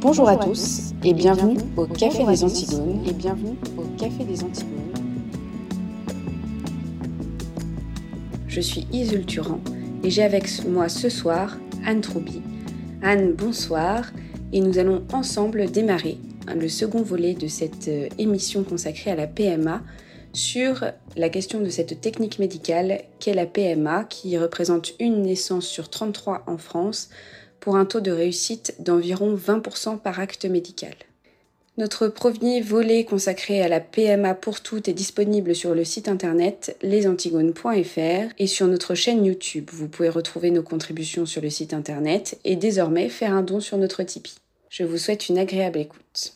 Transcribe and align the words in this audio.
Bonjour 0.00 0.28
à 0.28 0.36
tous 0.36 0.92
et 1.04 1.14
bienvenue 1.14 1.58
au 1.76 1.86
Café 1.86 2.24
des 2.24 2.44
Antigones 2.44 3.02
et 3.06 3.12
bienvenue 3.14 3.56
au 3.78 3.82
Café 3.98 4.24
des 4.24 4.44
Antigones. 4.44 4.92
Je 8.46 8.60
suis 8.60 8.86
Isul 8.92 9.24
Turan 9.24 9.58
et 10.04 10.10
j'ai 10.10 10.22
avec 10.22 10.48
moi 10.66 10.90
ce 10.90 11.08
soir 11.08 11.56
Anne 11.86 12.02
Troubi. 12.02 12.42
Anne, 13.02 13.32
bonsoir 13.32 14.12
et 14.52 14.60
nous 14.60 14.78
allons 14.78 15.02
ensemble 15.14 15.70
démarrer 15.70 16.18
le 16.54 16.68
second 16.68 17.02
volet 17.02 17.32
de 17.32 17.48
cette 17.48 17.88
euh, 17.88 18.08
émission 18.18 18.64
consacrée 18.64 19.10
à 19.10 19.16
la 19.16 19.26
PMA 19.26 19.82
sur 20.34 20.84
la 21.16 21.30
question 21.30 21.60
de 21.60 21.70
cette 21.70 22.02
technique 22.02 22.38
médicale 22.38 23.00
qu'est 23.18 23.32
la 23.32 23.46
PMA 23.46 24.04
qui 24.04 24.36
représente 24.36 24.92
une 25.00 25.22
naissance 25.22 25.66
sur 25.66 25.88
33 25.88 26.44
en 26.46 26.58
France 26.58 27.08
pour 27.60 27.76
un 27.76 27.84
taux 27.84 28.00
de 28.00 28.10
réussite 28.10 28.74
d'environ 28.78 29.34
20% 29.34 29.98
par 29.98 30.20
acte 30.20 30.44
médical. 30.44 30.94
Notre 31.78 32.08
premier 32.08 32.62
volet 32.62 33.04
consacré 33.04 33.60
à 33.60 33.68
la 33.68 33.80
PMA 33.80 34.34
pour 34.34 34.62
toutes 34.62 34.88
est 34.88 34.94
disponible 34.94 35.54
sur 35.54 35.74
le 35.74 35.84
site 35.84 36.08
internet 36.08 36.74
lesantigones.fr 36.82 38.32
et 38.38 38.46
sur 38.46 38.66
notre 38.66 38.94
chaîne 38.94 39.26
YouTube. 39.26 39.68
Vous 39.70 39.86
pouvez 39.86 40.08
retrouver 40.08 40.50
nos 40.50 40.62
contributions 40.62 41.26
sur 41.26 41.42
le 41.42 41.50
site 41.50 41.74
internet 41.74 42.38
et 42.44 42.56
désormais 42.56 43.10
faire 43.10 43.34
un 43.34 43.42
don 43.42 43.60
sur 43.60 43.76
notre 43.76 44.02
Tipeee. 44.04 44.36
Je 44.70 44.84
vous 44.84 44.96
souhaite 44.96 45.28
une 45.28 45.36
agréable 45.36 45.78
écoute. 45.78 46.32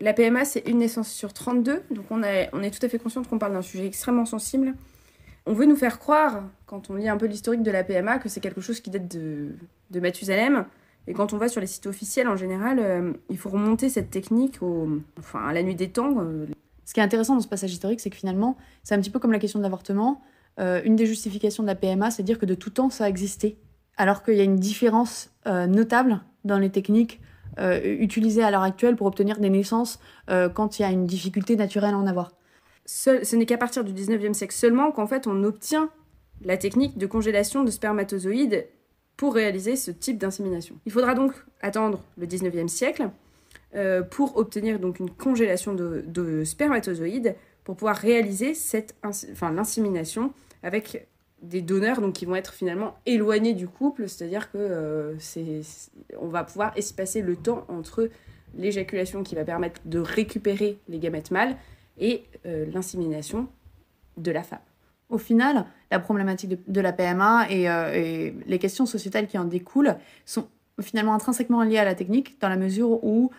La 0.00 0.14
PMA, 0.14 0.46
c'est 0.46 0.66
une 0.66 0.78
naissance 0.78 1.12
sur 1.12 1.34
32, 1.34 1.82
donc 1.90 2.06
on 2.10 2.22
est, 2.22 2.48
tout 2.70 2.86
à 2.86 2.88
fait 2.88 2.98
conscient 2.98 3.22
qu'on 3.22 3.38
parle 3.38 3.52
d'un 3.52 3.60
sujet 3.60 3.84
extrêmement 3.84 4.24
sensible. 4.24 4.72
On 5.50 5.52
veut 5.52 5.66
nous 5.66 5.74
faire 5.74 5.98
croire, 5.98 6.44
quand 6.66 6.90
on 6.90 6.94
lit 6.94 7.08
un 7.08 7.16
peu 7.16 7.26
l'historique 7.26 7.64
de 7.64 7.72
la 7.72 7.82
PMA, 7.82 8.20
que 8.20 8.28
c'est 8.28 8.38
quelque 8.38 8.60
chose 8.60 8.78
qui 8.78 8.88
date 8.88 9.08
de, 9.08 9.48
de 9.90 9.98
Mathusalem. 9.98 10.64
Et 11.08 11.12
quand 11.12 11.32
on 11.32 11.38
va 11.38 11.48
sur 11.48 11.60
les 11.60 11.66
sites 11.66 11.88
officiels, 11.88 12.28
en 12.28 12.36
général, 12.36 12.78
euh, 12.78 13.12
il 13.30 13.36
faut 13.36 13.48
remonter 13.48 13.88
cette 13.88 14.10
technique 14.10 14.62
au, 14.62 15.00
enfin, 15.18 15.40
à 15.40 15.52
la 15.52 15.64
nuit 15.64 15.74
des 15.74 15.90
temps. 15.90 16.18
Euh. 16.20 16.46
Ce 16.84 16.94
qui 16.94 17.00
est 17.00 17.02
intéressant 17.02 17.34
dans 17.34 17.40
ce 17.40 17.48
passage 17.48 17.72
historique, 17.72 17.98
c'est 17.98 18.10
que 18.10 18.16
finalement, 18.16 18.56
c'est 18.84 18.94
un 18.94 19.00
petit 19.00 19.10
peu 19.10 19.18
comme 19.18 19.32
la 19.32 19.40
question 19.40 19.58
de 19.58 19.64
l'avortement. 19.64 20.22
Euh, 20.60 20.82
une 20.84 20.94
des 20.94 21.06
justifications 21.06 21.64
de 21.64 21.68
la 21.68 21.74
PMA, 21.74 22.12
c'est 22.12 22.22
de 22.22 22.26
dire 22.26 22.38
que 22.38 22.46
de 22.46 22.54
tout 22.54 22.70
temps, 22.70 22.88
ça 22.88 23.06
a 23.06 23.08
existé. 23.08 23.58
Alors 23.96 24.22
qu'il 24.22 24.36
y 24.36 24.40
a 24.40 24.44
une 24.44 24.60
différence 24.60 25.30
notable 25.46 26.20
dans 26.44 26.58
les 26.58 26.70
techniques 26.70 27.20
utilisées 27.58 28.42
à 28.42 28.50
l'heure 28.50 28.62
actuelle 28.62 28.96
pour 28.96 29.06
obtenir 29.06 29.40
des 29.40 29.50
naissances 29.50 29.98
quand 30.54 30.78
il 30.78 30.82
y 30.82 30.84
a 30.86 30.90
une 30.90 31.06
difficulté 31.06 31.56
naturelle 31.56 31.92
à 31.92 31.98
en 31.98 32.06
avoir. 32.06 32.30
Ce 32.92 33.36
n'est 33.36 33.46
qu'à 33.46 33.56
partir 33.56 33.84
du 33.84 33.92
19e 33.92 34.32
siècle 34.32 34.54
seulement 34.54 34.90
qu'en 34.90 35.06
fait 35.06 35.28
on 35.28 35.44
obtient 35.44 35.90
la 36.42 36.56
technique 36.56 36.98
de 36.98 37.06
congélation 37.06 37.62
de 37.62 37.70
spermatozoïdes 37.70 38.66
pour 39.16 39.34
réaliser 39.34 39.76
ce 39.76 39.90
type 39.90 40.18
d'insémination. 40.18 40.76
Il 40.86 40.92
faudra 40.92 41.14
donc 41.14 41.32
attendre 41.60 42.02
le 42.16 42.26
19e 42.26 42.66
siècle 42.66 43.10
euh, 43.76 44.02
pour 44.02 44.36
obtenir 44.36 44.80
donc 44.80 44.98
une 44.98 45.10
congélation 45.10 45.72
de, 45.74 46.42
spermatozoïdes 46.44 47.36
pour 47.62 47.76
pouvoir 47.76 47.96
réaliser 47.96 48.54
cette 48.54 48.96
enfin, 49.04 49.52
l'insémination 49.52 50.32
avec 50.64 51.06
des 51.42 51.62
donneurs 51.62 52.00
donc 52.00 52.14
qui 52.14 52.24
vont 52.24 52.34
être 52.34 52.52
finalement 52.52 52.98
éloignés 53.06 53.54
du 53.54 53.68
couple, 53.68 54.08
c'est-à-dire 54.08 54.50
que 54.50 54.58
euh, 54.58 55.18
c'est, 55.20 55.60
on 56.18 56.28
va 56.28 56.42
pouvoir 56.42 56.76
espacer 56.76 57.22
le 57.22 57.36
temps 57.36 57.64
entre 57.68 58.10
l'éjaculation 58.56 59.22
qui 59.22 59.36
va 59.36 59.44
permettre 59.44 59.80
de 59.84 60.00
récupérer 60.00 60.78
les 60.88 60.98
gamètes 60.98 61.30
mâles 61.30 61.56
et 62.00 62.24
euh, 62.46 62.66
l'insémination 62.72 63.46
de 64.16 64.32
la 64.32 64.42
femme. 64.42 64.60
Au 65.10 65.18
final, 65.18 65.66
la 65.90 65.98
problématique 65.98 66.58
de, 66.66 66.80
la 66.80 66.92
PMA 66.92 67.48
euh, 67.50 67.92
et, 67.92 68.34
les 68.46 68.58
questions 68.58 68.86
sociétales 68.86 69.26
qui 69.26 69.38
en 69.38 69.44
découlent 69.44 69.96
sont 70.24 70.48
finalement 70.80 71.14
intrinsèquement 71.14 71.62
liées 71.62 71.78
à 71.78 71.84
la 71.84 71.94
technique 71.94 72.40
dans 72.40 72.48
la 72.48 72.56
mesure 72.56 73.04
où 73.04 73.30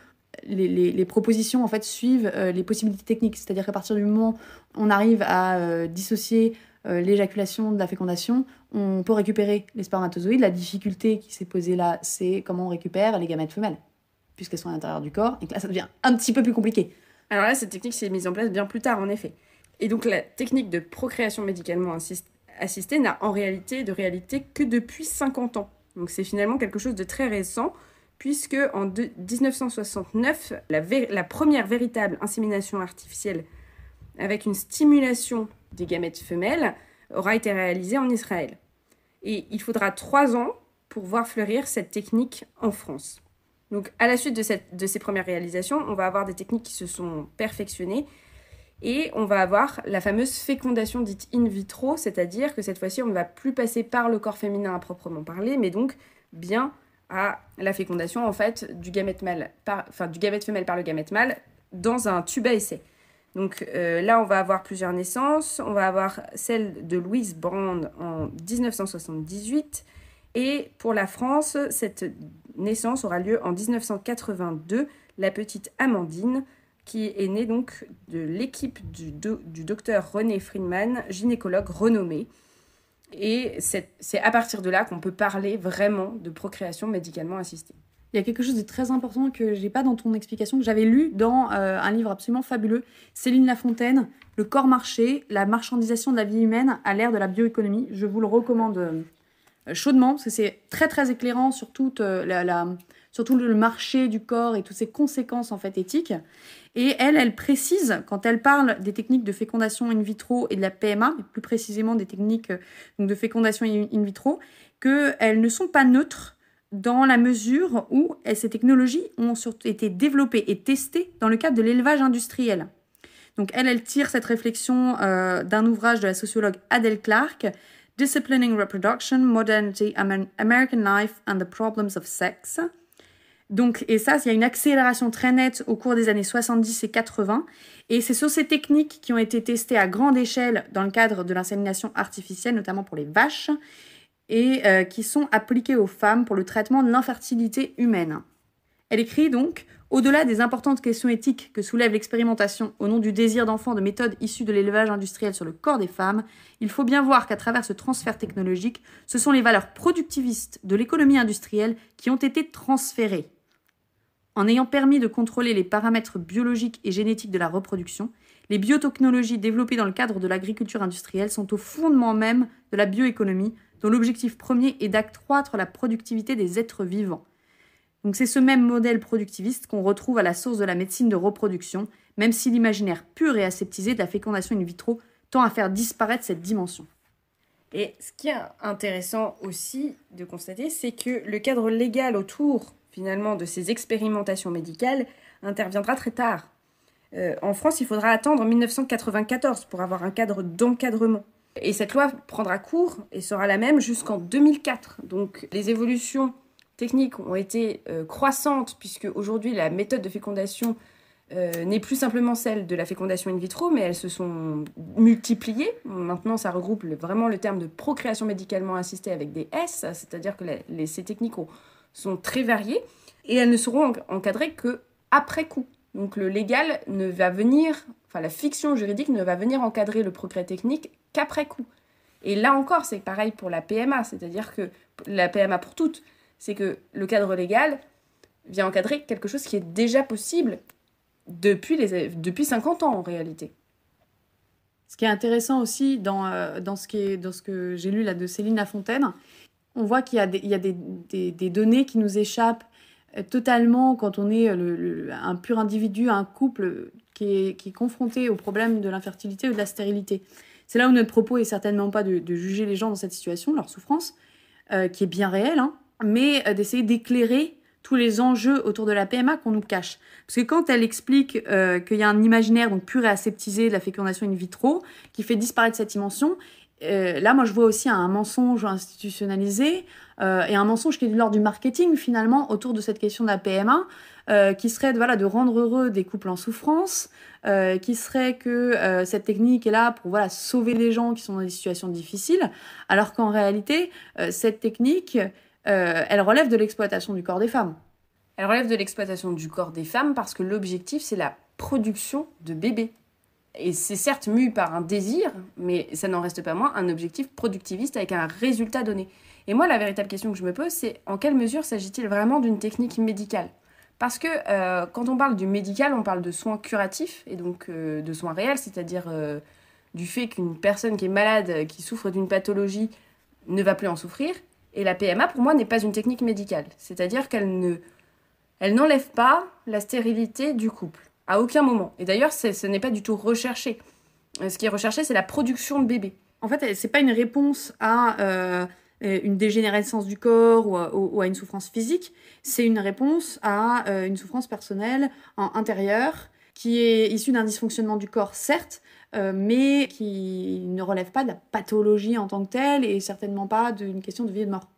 les, 0.43 1.05
propositions 1.05 1.63
en 1.63 1.67
fait 1.67 1.83
suivent 1.83 2.31
euh, 2.35 2.51
les 2.51 2.63
possibilités 2.63 3.03
techniques. 3.03 3.37
C'est-à-dire 3.37 3.65
qu'à 3.65 3.71
partir 3.71 3.95
du 3.95 4.03
moment 4.03 4.37
où 4.77 4.83
on 4.83 4.89
arrive 4.89 5.23
à 5.23 5.87
dissocier 5.87 6.53
l'éjaculation 6.85 7.71
de 7.71 7.77
la 7.77 7.85
fécondation, 7.85 8.45
on 8.73 9.03
peut 9.03 9.13
récupérer 9.13 9.67
les 9.75 9.83
spermatozoïdes. 9.83 10.39
La 10.39 10.49
difficulté 10.49 11.19
qui 11.19 11.33
s'est 11.33 11.45
posée 11.45 11.75
là, 11.75 11.99
c'est 12.01 12.41
comment 12.45 12.65
on 12.65 12.69
récupère 12.69 13.19
les 13.19 13.27
gamètes 13.27 13.51
femelles, 13.51 13.77
puisqu'elles 14.35 14.59
sont 14.59 14.69
à 14.69 14.71
l'intérieur 14.71 14.99
du 14.99 15.11
corps, 15.11 15.37
et 15.41 15.47
que 15.47 15.53
là, 15.53 15.59
ça 15.59 15.67
devient 15.67 15.87
un 16.01 16.15
petit 16.15 16.33
peu 16.33 16.41
plus 16.41 16.53
compliqué. 16.53 16.91
Alors 17.31 17.45
là, 17.45 17.55
cette 17.55 17.69
technique 17.69 17.93
s'est 17.93 18.09
mise 18.09 18.27
en 18.27 18.33
place 18.33 18.51
bien 18.51 18.65
plus 18.65 18.81
tard, 18.81 18.99
en 18.99 19.07
effet. 19.07 19.33
Et 19.79 19.87
donc 19.87 20.03
la 20.05 20.21
technique 20.21 20.69
de 20.69 20.79
procréation 20.79 21.43
médicalement 21.43 21.95
assistée 22.59 22.99
n'a 22.99 23.17
en 23.21 23.31
réalité 23.31 23.83
de 23.83 23.93
réalité 23.93 24.43
que 24.53 24.63
depuis 24.63 25.05
50 25.05 25.55
ans. 25.55 25.69
Donc 25.95 26.09
c'est 26.09 26.25
finalement 26.25 26.57
quelque 26.57 26.77
chose 26.77 26.93
de 26.93 27.05
très 27.05 27.27
récent, 27.27 27.73
puisque 28.17 28.57
en 28.73 28.85
1969, 28.85 30.53
la, 30.69 31.23
première 31.23 31.65
véritable 31.65 32.17
insémination 32.21 32.81
artificielle 32.81 33.45
avec 34.19 34.45
une 34.45 34.53
stimulation 34.53 35.47
des 35.71 35.85
gamètes 35.85 36.19
femelles 36.19 36.75
aura 37.15 37.33
été 37.33 37.53
réalisée 37.53 37.97
en 37.97 38.09
Israël. 38.09 38.57
Et 39.23 39.47
il 39.51 39.61
faudra 39.61 39.91
trois 39.91 40.35
ans 40.35 40.53
pour 40.89 41.05
voir 41.05 41.25
fleurir 41.25 41.65
cette 41.65 41.91
technique 41.91 42.43
en 42.59 42.71
France. 42.71 43.21
Donc 43.71 43.91
à 43.99 44.07
la 44.07 44.17
suite 44.17 44.35
de, 44.35 44.87
ces 44.87 44.99
premières 44.99 45.25
réalisations, 45.25 45.77
on 45.87 45.93
va 45.93 46.05
avoir 46.05 46.25
des 46.25 46.33
techniques 46.33 46.63
qui 46.63 46.73
se 46.73 46.85
sont 46.85 47.27
perfectionnées 47.37 48.05
et 48.81 49.11
on 49.13 49.25
va 49.25 49.41
avoir 49.41 49.81
la 49.85 50.01
fameuse 50.01 50.37
fécondation 50.39 51.01
dite 51.01 51.29
in 51.33 51.45
vitro, 51.45 51.97
c'est-à-dire 51.97 52.53
que 52.53 52.61
cette 52.61 52.79
fois-ci, 52.79 53.01
on 53.01 53.07
ne 53.07 53.13
va 53.13 53.23
plus 53.23 53.53
passer 53.53 53.83
par 53.83 54.09
le 54.09 54.19
corps 54.19 54.37
féminin 54.37 54.75
à 54.75 54.79
proprement 54.79 55.23
parler, 55.23 55.57
mais 55.57 55.69
donc 55.69 55.95
bien 56.33 56.73
à 57.09 57.39
la 57.57 57.73
fécondation 57.73 58.25
en 58.25 58.33
fait 58.33 58.79
du 58.79 58.91
gamète 58.91 59.21
mâle, 59.21 59.51
par, 59.65 59.85
enfin 59.89 60.07
du 60.07 60.19
gamète 60.19 60.43
femelle 60.43 60.65
par 60.65 60.75
le 60.75 60.81
gamète 60.81 61.11
mâle 61.11 61.37
dans 61.71 62.07
un 62.07 62.21
tube 62.21 62.47
à 62.47 62.53
essai. 62.53 62.81
Donc 63.35 63.65
euh, 63.73 64.01
là, 64.01 64.19
on 64.19 64.25
va 64.25 64.39
avoir 64.39 64.63
plusieurs 64.63 64.91
naissances. 64.91 65.61
On 65.65 65.73
va 65.73 65.87
avoir 65.87 66.21
celle 66.35 66.85
de 66.85 66.97
Louise 66.97 67.35
Brand 67.35 67.91
en 67.99 68.27
1978. 68.49 69.85
Et 70.35 70.71
pour 70.77 70.93
la 70.93 71.07
France, 71.07 71.57
cette 71.69 72.05
naissance 72.57 73.05
aura 73.05 73.19
lieu 73.19 73.39
en 73.43 73.51
1982, 73.51 74.87
la 75.17 75.31
petite 75.31 75.71
Amandine, 75.77 76.43
qui 76.85 77.07
est 77.15 77.27
né 77.27 77.45
donc 77.45 77.87
de 78.07 78.19
l'équipe 78.19 78.79
du, 78.91 79.11
du 79.11 79.63
docteur 79.63 80.11
René 80.11 80.39
Friedman, 80.39 81.03
gynécologue 81.09 81.69
renommé. 81.69 82.27
Et 83.13 83.57
c'est 83.59 84.19
à 84.19 84.31
partir 84.31 84.61
de 84.61 84.69
là 84.69 84.85
qu'on 84.85 84.99
peut 84.99 85.11
parler 85.11 85.57
vraiment 85.57 86.13
de 86.21 86.29
procréation 86.29 86.87
médicalement 86.87 87.37
assistée. 87.37 87.75
Il 88.13 88.17
y 88.17 88.19
a 88.19 88.23
quelque 88.23 88.43
chose 88.43 88.55
de 88.55 88.61
très 88.61 88.91
important 88.91 89.31
que 89.31 89.53
j'ai 89.53 89.69
pas 89.69 89.83
dans 89.83 89.95
ton 89.95 90.13
explication, 90.13 90.57
que 90.59 90.65
j'avais 90.65 90.83
lu 90.83 91.11
dans 91.13 91.49
euh, 91.51 91.79
un 91.79 91.91
livre 91.91 92.11
absolument 92.11 92.41
fabuleux, 92.41 92.83
Céline 93.13 93.45
Lafontaine, 93.45 94.09
Le 94.35 94.43
corps 94.43 94.67
marché, 94.67 95.23
la 95.29 95.45
marchandisation 95.45 96.11
de 96.11 96.17
la 96.17 96.25
vie 96.25 96.41
humaine 96.41 96.79
à 96.83 96.93
l'ère 96.93 97.11
de 97.13 97.17
la 97.17 97.27
bioéconomie. 97.27 97.87
Je 97.91 98.05
vous 98.05 98.19
le 98.19 98.27
recommande 98.27 98.77
euh, 98.77 99.01
chaudement, 99.73 100.11
parce 100.11 100.25
que 100.25 100.29
c'est 100.29 100.59
très 100.69 100.87
très 100.87 101.11
éclairant 101.11 101.51
sur, 101.51 101.71
toute, 101.71 102.01
euh, 102.01 102.25
la, 102.25 102.67
sur 103.11 103.23
tout 103.23 103.35
le 103.35 103.55
marché 103.55 104.07
du 104.07 104.19
corps 104.19 104.55
et 104.55 104.63
toutes 104.63 104.77
ses 104.77 104.89
conséquences 104.89 105.51
en 105.51 105.57
fait 105.57 105.77
éthiques. 105.77 106.13
Et 106.75 106.95
elle, 106.99 107.17
elle 107.17 107.35
précise, 107.35 108.01
quand 108.07 108.25
elle 108.25 108.41
parle 108.41 108.79
des 108.79 108.93
techniques 108.93 109.23
de 109.23 109.31
fécondation 109.31 109.89
in 109.89 110.01
vitro 110.01 110.47
et 110.49 110.55
de 110.55 110.61
la 110.61 110.71
PMA, 110.71 111.13
mais 111.17 111.23
plus 111.31 111.41
précisément 111.41 111.95
des 111.95 112.05
techniques 112.05 112.51
euh, 112.51 112.57
de 112.99 113.15
fécondation 113.15 113.65
in 113.65 114.03
vitro, 114.03 114.39
qu'elles 114.79 115.41
ne 115.41 115.49
sont 115.49 115.67
pas 115.67 115.83
neutres 115.83 116.37
dans 116.71 117.05
la 117.05 117.17
mesure 117.17 117.85
où 117.89 118.15
ces 118.33 118.49
technologies 118.49 119.03
ont 119.17 119.33
été 119.65 119.89
développées 119.89 120.45
et 120.47 120.59
testées 120.59 121.11
dans 121.19 121.27
le 121.27 121.35
cadre 121.35 121.57
de 121.57 121.61
l'élevage 121.61 122.01
industriel. 122.01 122.67
Donc 123.37 123.49
elle, 123.53 123.67
elle 123.67 123.83
tire 123.83 124.09
cette 124.09 124.25
réflexion 124.25 124.97
euh, 125.01 125.43
d'un 125.43 125.65
ouvrage 125.65 125.99
de 125.99 126.07
la 126.07 126.13
sociologue 126.13 126.55
Adele 126.69 126.99
Clark, 126.99 127.47
Disciplining 128.01 128.57
Reproduction, 128.57 129.19
Modernity, 129.19 129.93
American 129.95 130.83
Life 130.83 131.21
and 131.27 131.37
the 131.37 131.45
Problems 131.45 131.95
of 131.95 132.07
Sex, 132.07 132.59
donc, 133.51 133.83
et 133.89 133.97
ça, 133.97 134.17
il 134.17 134.27
y 134.27 134.31
a 134.31 134.33
une 134.33 134.45
accélération 134.45 135.11
très 135.11 135.31
nette 135.33 135.63
au 135.67 135.75
cours 135.75 135.93
des 135.93 136.07
années 136.07 136.23
70 136.23 136.85
et 136.85 136.89
80. 136.89 137.45
Et 137.89 137.99
c'est 137.99 138.13
sur 138.13 138.29
ces 138.29 138.47
techniques 138.47 138.99
qui 139.01 139.11
ont 139.11 139.17
été 139.17 139.43
testées 139.43 139.77
à 139.77 139.87
grande 139.87 140.17
échelle 140.17 140.65
dans 140.71 140.83
le 140.83 140.89
cadre 140.89 141.25
de 141.25 141.33
l'insémination 141.33 141.91
artificielle, 141.93 142.55
notamment 142.55 142.83
pour 142.85 142.95
les 142.95 143.03
vaches, 143.03 143.51
et 144.29 144.61
euh, 144.65 144.85
qui 144.85 145.03
sont 145.03 145.27
appliquées 145.33 145.75
aux 145.75 145.85
femmes 145.85 146.23
pour 146.23 146.37
le 146.37 146.45
traitement 146.45 146.81
de 146.81 146.89
l'infertilité 146.89 147.75
humaine. 147.77 148.21
Elle 148.89 149.01
écrit 149.01 149.29
donc 149.29 149.65
Au-delà 149.91 150.23
des 150.23 150.39
importantes 150.39 150.79
questions 150.79 151.09
éthiques 151.09 151.51
que 151.51 151.61
soulève 151.61 151.91
l'expérimentation 151.91 152.71
au 152.79 152.87
nom 152.87 152.99
du 152.99 153.11
désir 153.11 153.45
d'enfant 153.45 153.75
de 153.75 153.81
méthodes 153.81 154.15
issues 154.21 154.45
de 154.45 154.53
l'élevage 154.53 154.89
industriel 154.89 155.35
sur 155.35 155.43
le 155.43 155.51
corps 155.51 155.79
des 155.79 155.87
femmes, 155.87 156.23
il 156.61 156.69
faut 156.69 156.85
bien 156.85 157.01
voir 157.01 157.27
qu'à 157.27 157.35
travers 157.35 157.65
ce 157.65 157.73
transfert 157.73 158.17
technologique, 158.17 158.81
ce 159.05 159.17
sont 159.17 159.33
les 159.33 159.41
valeurs 159.41 159.73
productivistes 159.73 160.61
de 160.63 160.77
l'économie 160.77 161.17
industrielle 161.17 161.75
qui 161.97 162.09
ont 162.09 162.15
été 162.15 162.49
transférées. 162.49 163.29
En 164.35 164.47
ayant 164.47 164.65
permis 164.65 164.99
de 164.99 165.07
contrôler 165.07 165.53
les 165.53 165.65
paramètres 165.65 166.19
biologiques 166.19 166.79
et 166.85 166.93
génétiques 166.93 167.31
de 167.31 167.37
la 167.37 167.49
reproduction, 167.49 168.11
les 168.49 168.59
biotechnologies 168.59 169.39
développées 169.39 169.75
dans 169.75 169.83
le 169.83 169.91
cadre 169.91 170.21
de 170.21 170.27
l'agriculture 170.27 170.81
industrielle 170.81 171.29
sont 171.29 171.53
au 171.53 171.57
fondement 171.57 172.13
même 172.13 172.47
de 172.71 172.77
la 172.77 172.85
bioéconomie, 172.85 173.55
dont 173.81 173.89
l'objectif 173.89 174.37
premier 174.37 174.77
est 174.79 174.87
d'accroître 174.87 175.57
la 175.57 175.65
productivité 175.65 176.37
des 176.37 176.59
êtres 176.59 176.85
vivants. 176.85 177.25
Donc 178.03 178.15
c'est 178.15 178.25
ce 178.25 178.39
même 178.39 178.63
modèle 178.63 178.99
productiviste 178.99 179.67
qu'on 179.67 179.83
retrouve 179.83 180.17
à 180.17 180.23
la 180.23 180.33
source 180.33 180.57
de 180.57 180.65
la 180.65 180.75
médecine 180.75 181.09
de 181.09 181.15
reproduction, 181.15 181.87
même 182.17 182.31
si 182.31 182.49
l'imaginaire 182.49 183.05
pur 183.15 183.37
et 183.37 183.43
aseptisé 183.43 183.93
de 183.93 183.99
la 183.99 184.07
fécondation 184.07 184.55
in 184.55 184.63
vitro 184.63 184.99
tend 185.29 185.41
à 185.41 185.49
faire 185.49 185.69
disparaître 185.69 186.23
cette 186.23 186.41
dimension. 186.41 186.87
Et 187.73 187.95
ce 187.99 188.11
qui 188.17 188.27
est 188.27 188.35
intéressant 188.61 189.37
aussi 189.41 189.95
de 190.11 190.25
constater, 190.25 190.69
c'est 190.69 190.91
que 190.91 191.23
le 191.25 191.39
cadre 191.39 191.69
légal 191.69 192.17
autour 192.17 192.73
finalement 192.91 193.35
de 193.35 193.45
ces 193.45 193.71
expérimentations 193.71 194.51
médicales 194.51 195.05
interviendra 195.41 195.95
très 195.95 196.11
tard. 196.11 196.49
Euh, 197.13 197.35
en 197.41 197.53
France, 197.53 197.79
il 197.79 197.87
faudra 197.87 198.09
attendre 198.09 198.43
1994 198.43 199.65
pour 199.65 199.81
avoir 199.81 200.03
un 200.03 200.11
cadre 200.11 200.43
d'encadrement. 200.43 201.23
Et 201.61 201.73
cette 201.73 201.93
loi 201.93 202.09
prendra 202.27 202.59
cours 202.59 202.97
et 203.11 203.21
sera 203.21 203.47
la 203.47 203.57
même 203.57 203.79
jusqu'en 203.79 204.17
2004. 204.17 205.01
Donc 205.03 205.47
les 205.51 205.69
évolutions 205.69 206.33
techniques 206.81 207.19
ont 207.19 207.35
été 207.35 207.83
euh, 207.89 208.05
croissantes 208.05 208.75
puisque 208.79 209.07
aujourd'hui 209.13 209.53
la 209.53 209.69
méthode 209.69 210.01
de 210.01 210.09
fécondation 210.09 210.75
euh, 211.31 211.63
n'est 211.63 211.79
plus 211.79 211.95
simplement 211.95 212.33
celle 212.33 212.65
de 212.65 212.75
la 212.75 212.85
fécondation 212.85 213.29
in 213.29 213.37
vitro, 213.37 213.69
mais 213.69 213.81
elles 213.81 213.93
se 213.93 214.09
sont 214.09 214.65
multipliées. 214.97 215.69
Maintenant, 215.85 216.37
ça 216.37 216.49
regroupe 216.49 216.83
vraiment 216.83 217.27
le 217.27 217.37
terme 217.37 217.59
de 217.59 217.67
procréation 217.67 218.25
médicalement 218.25 218.73
assistée 218.73 219.11
avec 219.11 219.31
des 219.31 219.47
S, 219.51 219.85
c'est-à-dire 219.93 220.35
que 220.35 220.43
ces 220.87 221.03
techniques 221.03 221.35
sont 221.93 222.17
très 222.17 222.41
variées 222.41 222.81
et 223.25 223.35
elles 223.35 223.51
ne 223.51 223.57
seront 223.57 223.93
encadrées 224.09 224.53
que 224.53 224.81
après 225.11 225.45
coup. 225.45 225.67
Donc 225.93 226.15
le 226.15 226.29
légal 226.29 226.79
ne 226.87 227.05
va 227.05 227.29
venir, 227.29 227.75
enfin 228.07 228.21
la 228.21 228.29
fiction 228.29 228.75
juridique 228.75 229.09
ne 229.09 229.23
va 229.23 229.35
venir 229.35 229.61
encadrer 229.61 230.01
le 230.01 230.11
progrès 230.11 230.45
technique 230.45 230.89
qu'après 231.13 231.45
coup. 231.45 231.67
Et 232.23 232.35
là 232.35 232.53
encore, 232.53 232.85
c'est 232.85 233.03
pareil 233.03 233.31
pour 233.31 233.51
la 233.51 233.61
PMA, 233.61 234.03
c'est-à-dire 234.03 234.55
que 234.55 234.71
la 235.05 235.29
PMA 235.29 235.59
pour 235.59 235.75
toutes, 235.75 236.01
c'est 236.41 236.55
que 236.55 236.79
le 236.91 237.05
cadre 237.05 237.35
légal 237.35 237.79
vient 238.47 238.65
encadrer 238.65 239.05
quelque 239.05 239.27
chose 239.27 239.43
qui 239.43 239.57
est 239.57 239.73
déjà 239.73 240.01
possible 240.01 240.57
depuis, 241.27 241.77
les, 241.77 242.09
depuis 242.09 242.45
50 242.45 242.81
ans 242.81 242.95
en 242.95 243.03
réalité. 243.03 243.53
Ce 244.87 244.97
qui 244.97 245.05
est 245.05 245.07
intéressant 245.07 245.61
aussi 245.61 245.99
dans, 245.99 246.25
euh, 246.25 246.59
dans, 246.59 246.75
ce, 246.75 246.87
qui 246.87 247.15
dans 247.19 247.31
ce 247.31 247.43
que 247.43 247.75
j'ai 247.75 247.91
lu 247.91 248.01
là 248.01 248.15
de 248.15 248.25
Céline 248.25 248.55
Lafontaine, 248.55 249.13
on 249.75 249.83
voit 249.83 250.01
qu'il 250.01 250.17
y 250.17 250.19
a, 250.19 250.25
des, 250.25 250.39
il 250.39 250.49
y 250.49 250.55
a 250.55 250.57
des, 250.57 250.73
des, 251.31 251.49
données 251.51 251.85
qui 251.85 251.99
nous 251.99 252.17
échappent 252.17 252.63
euh, 253.17 253.21
totalement 253.21 253.95
quand 253.95 254.17
on 254.17 254.31
est 254.31 254.55
le, 254.55 255.11
un 255.13 255.35
pur 255.35 255.59
individu, 255.59 256.09
un 256.09 256.25
couple 256.25 256.91
qui 257.13 257.35
est, 257.35 257.55
qui 257.55 257.71
confronté 257.71 258.29
au 258.29 258.35
problème 258.35 258.81
de 258.81 258.89
l'infertilité 258.89 259.47
ou 259.47 259.53
de 259.53 259.59
la 259.59 259.67
stérilité. 259.67 260.23
C'est 260.65 260.79
là 260.79 260.87
où 260.87 260.91
notre 260.91 261.11
propos 261.11 261.37
est 261.37 261.43
certainement 261.43 261.91
pas 261.91 262.01
de, 262.01 262.33
juger 262.33 262.65
les 262.65 262.75
gens 262.75 262.89
dans 262.89 262.95
cette 262.95 263.13
situation, 263.13 263.53
leur 263.53 263.69
souffrance, 263.69 264.15
euh, 264.71 264.87
qui 264.87 265.03
est 265.03 265.07
bien 265.07 265.29
réelle, 265.29 265.59
hein, 265.59 265.75
mais 266.03 266.43
d'essayer 266.53 266.83
d'éclairer 266.83 267.57
tous 267.83 267.95
les 267.95 268.21
enjeux 268.21 268.65
autour 268.65 268.85
de 268.85 268.93
la 268.93 269.05
PMA 269.05 269.37
qu'on 269.37 269.51
nous 269.51 269.61
cache. 269.61 269.99
Parce 270.25 270.35
que 270.35 270.41
quand 270.41 270.69
elle 270.69 270.83
explique 270.83 271.43
euh, 271.49 271.79
qu'il 271.79 271.97
y 271.97 272.03
a 272.03 272.09
un 272.09 272.23
imaginaire 272.23 272.69
donc 272.69 272.85
pur 272.85 273.03
et 273.03 273.07
aseptisé 273.09 273.67
de 273.67 273.73
la 273.73 273.79
fécondation 273.79 274.25
in 274.25 274.33
vitro 274.33 274.81
qui 275.13 275.23
fait 275.23 275.35
disparaître 275.35 275.75
cette 275.75 275.89
dimension, 275.89 276.37
euh, 276.83 277.19
là, 277.19 277.33
moi, 277.33 277.45
je 277.45 277.53
vois 277.53 277.65
aussi 277.65 277.89
un 277.89 278.07
mensonge 278.07 278.63
institutionnalisé 278.63 279.85
euh, 280.21 280.43
et 280.45 280.55
un 280.55 280.63
mensonge 280.63 280.97
qui 280.97 281.05
est 281.05 281.09
de 281.09 281.17
l'ordre 281.17 281.33
du 281.33 281.41
marketing, 281.41 281.95
finalement, 281.97 282.49
autour 282.49 282.73
de 282.73 282.81
cette 282.81 282.97
question 282.97 283.25
de 283.25 283.29
la 283.29 283.37
PMA, 283.37 283.85
qui 284.57 284.69
serait 284.69 284.93
voilà, 284.93 285.17
de 285.17 285.25
rendre 285.25 285.59
heureux 285.59 285.89
des 285.89 286.05
couples 286.05 286.29
en 286.29 286.37
souffrance, 286.37 287.09
qui 287.81 287.95
serait 287.95 288.37
que 288.37 289.03
cette 289.03 289.25
technique 289.25 289.67
est 289.67 289.71
là 289.71 289.91
pour 289.91 290.09
voilà, 290.09 290.29
sauver 290.29 290.73
les 290.73 290.93
gens 290.93 291.13
qui 291.13 291.21
sont 291.21 291.33
dans 291.33 291.41
des 291.41 291.49
situations 291.49 291.89
difficiles, 291.89 292.49
alors 292.87 293.11
qu'en 293.11 293.29
réalité, 293.29 293.91
cette 294.29 294.61
technique, 294.61 295.17
euh, 295.67 296.03
elle 296.09 296.21
relève 296.21 296.49
de 296.49 296.57
l'exploitation 296.57 297.13
du 297.13 297.23
corps 297.23 297.39
des 297.39 297.47
femmes. 297.47 297.75
Elle 298.37 298.45
relève 298.45 298.67
de 298.67 298.75
l'exploitation 298.75 299.31
du 299.31 299.47
corps 299.47 299.71
des 299.71 299.83
femmes 299.83 300.13
parce 300.13 300.33
que 300.33 300.43
l'objectif, 300.43 301.01
c'est 301.01 301.15
la 301.15 301.35
production 301.57 302.27
de 302.41 302.53
bébés. 302.53 302.93
Et 303.55 303.73
c'est 303.73 303.97
certes 303.97 304.27
mu 304.27 304.51
par 304.51 304.73
un 304.73 304.81
désir, 304.81 305.31
mais 305.57 305.89
ça 305.93 306.07
n'en 306.07 306.21
reste 306.21 306.41
pas 306.41 306.53
moins 306.53 306.71
un 306.75 306.87
objectif 306.89 307.29
productiviste 307.29 307.97
avec 307.97 308.13
un 308.13 308.25
résultat 308.25 308.81
donné. 308.83 309.09
Et 309.47 309.53
moi, 309.53 309.67
la 309.67 309.77
véritable 309.77 310.07
question 310.07 310.31
que 310.31 310.37
je 310.37 310.43
me 310.43 310.53
pose, 310.53 310.71
c'est 310.71 311.01
en 311.05 311.17
quelle 311.17 311.35
mesure 311.35 311.65
s'agit-il 311.65 312.07
vraiment 312.07 312.39
d'une 312.39 312.59
technique 312.59 312.97
médicale? 312.97 313.49
Parce 313.99 314.17
que 314.17 314.27
euh, 314.47 314.85
quand 314.87 315.09
on 315.09 315.17
parle 315.17 315.35
du 315.35 315.45
médical, 315.45 315.93
on 315.93 316.01
parle 316.01 316.21
de 316.21 316.31
soins 316.31 316.57
curatifs, 316.57 317.23
et 317.27 317.35
donc 317.35 317.65
euh, 317.69 318.01
de 318.01 318.13
soins 318.13 318.33
réels, 318.33 318.57
c'est-à-dire 318.57 319.11
du 319.93 320.07
fait 320.07 320.27
qu'une 320.27 320.57
personne 320.57 320.95
qui 320.95 321.05
est 321.05 321.09
malade, 321.09 321.67
qui 321.67 321.81
souffre 321.81 322.09
d'une 322.09 322.29
pathologie, 322.29 322.89
ne 323.47 323.61
va 323.61 323.75
plus 323.75 323.87
en 323.87 323.95
souffrir. 323.95 324.33
Et 324.73 324.83
la 324.83 324.95
PMA, 324.95 325.27
pour 325.27 325.41
moi, 325.41 325.53
n'est 325.53 325.65
pas 325.65 325.81
une 325.81 325.91
technique 325.91 326.21
médicale. 326.21 326.65
C'est-à-dire 326.77 327.29
qu'elle 327.29 327.59
ne, 327.59 327.75
elle 328.59 328.75
n'enlève 328.75 329.09
pas 329.09 329.47
la 329.67 329.79
stérilité 329.79 330.53
du 330.53 330.69
couple, 330.69 331.09
à 331.27 331.41
aucun 331.41 331.61
moment. 331.61 331.93
Et 331.99 332.05
d'ailleurs, 332.05 332.31
ce 332.31 332.67
n'est 332.67 332.79
pas 332.79 332.91
du 332.91 333.01
tout 333.01 333.15
recherché. 333.15 333.79
Euh, 334.41 334.49
ce 334.49 334.57
qui 334.57 334.65
est 334.65 334.69
recherché, 334.69 335.03
c'est 335.03 335.13
la 335.13 335.23
production 335.23 335.79
de 335.81 335.85
bébés. 335.85 336.15
En 336.41 336.47
fait, 336.47 336.73
c'est 336.75 336.87
pas 336.87 336.99
une 336.99 337.11
réponse 337.11 337.73
à 337.79 338.19
euh, 338.21 338.65
une 339.01 339.37
dégénérescence 339.37 340.05
du 340.05 340.17
corps 340.17 340.67
ou 340.67 341.21
à, 341.21 341.27
une 341.27 341.35
souffrance 341.35 341.69
physique. 341.69 342.13
C'est 342.43 342.65
une 342.65 342.79
réponse 342.79 343.39
à 343.41 343.87
euh, 343.89 344.05
une 344.05 344.17
souffrance 344.17 344.47
personnelle 344.47 345.09
intérieure 345.37 346.29
qui 346.53 346.79
est 346.79 347.07
issue 347.07 347.31
d'un 347.31 347.43
dysfonctionnement 347.43 347.97
du 347.97 348.07
corps, 348.07 348.35
certes, 348.35 348.81
euh, 349.15 349.33
mais 349.35 349.87
qui 349.87 350.65
ne 350.67 350.81
relève 350.81 351.11
pas 351.11 351.23
de 351.23 351.29
la 351.29 351.35
pathologie 351.51 352.17
en 352.17 352.27
tant 352.27 352.45
que 352.45 352.51
telle 352.51 352.85
et 352.85 352.99
certainement 352.99 353.47
pas 353.47 353.71
d'une 353.71 354.01
question 354.01 354.25
de 354.25 354.31
vie 354.31 354.41
et 354.41 354.45
de 354.45 354.51
mort. 354.51 354.69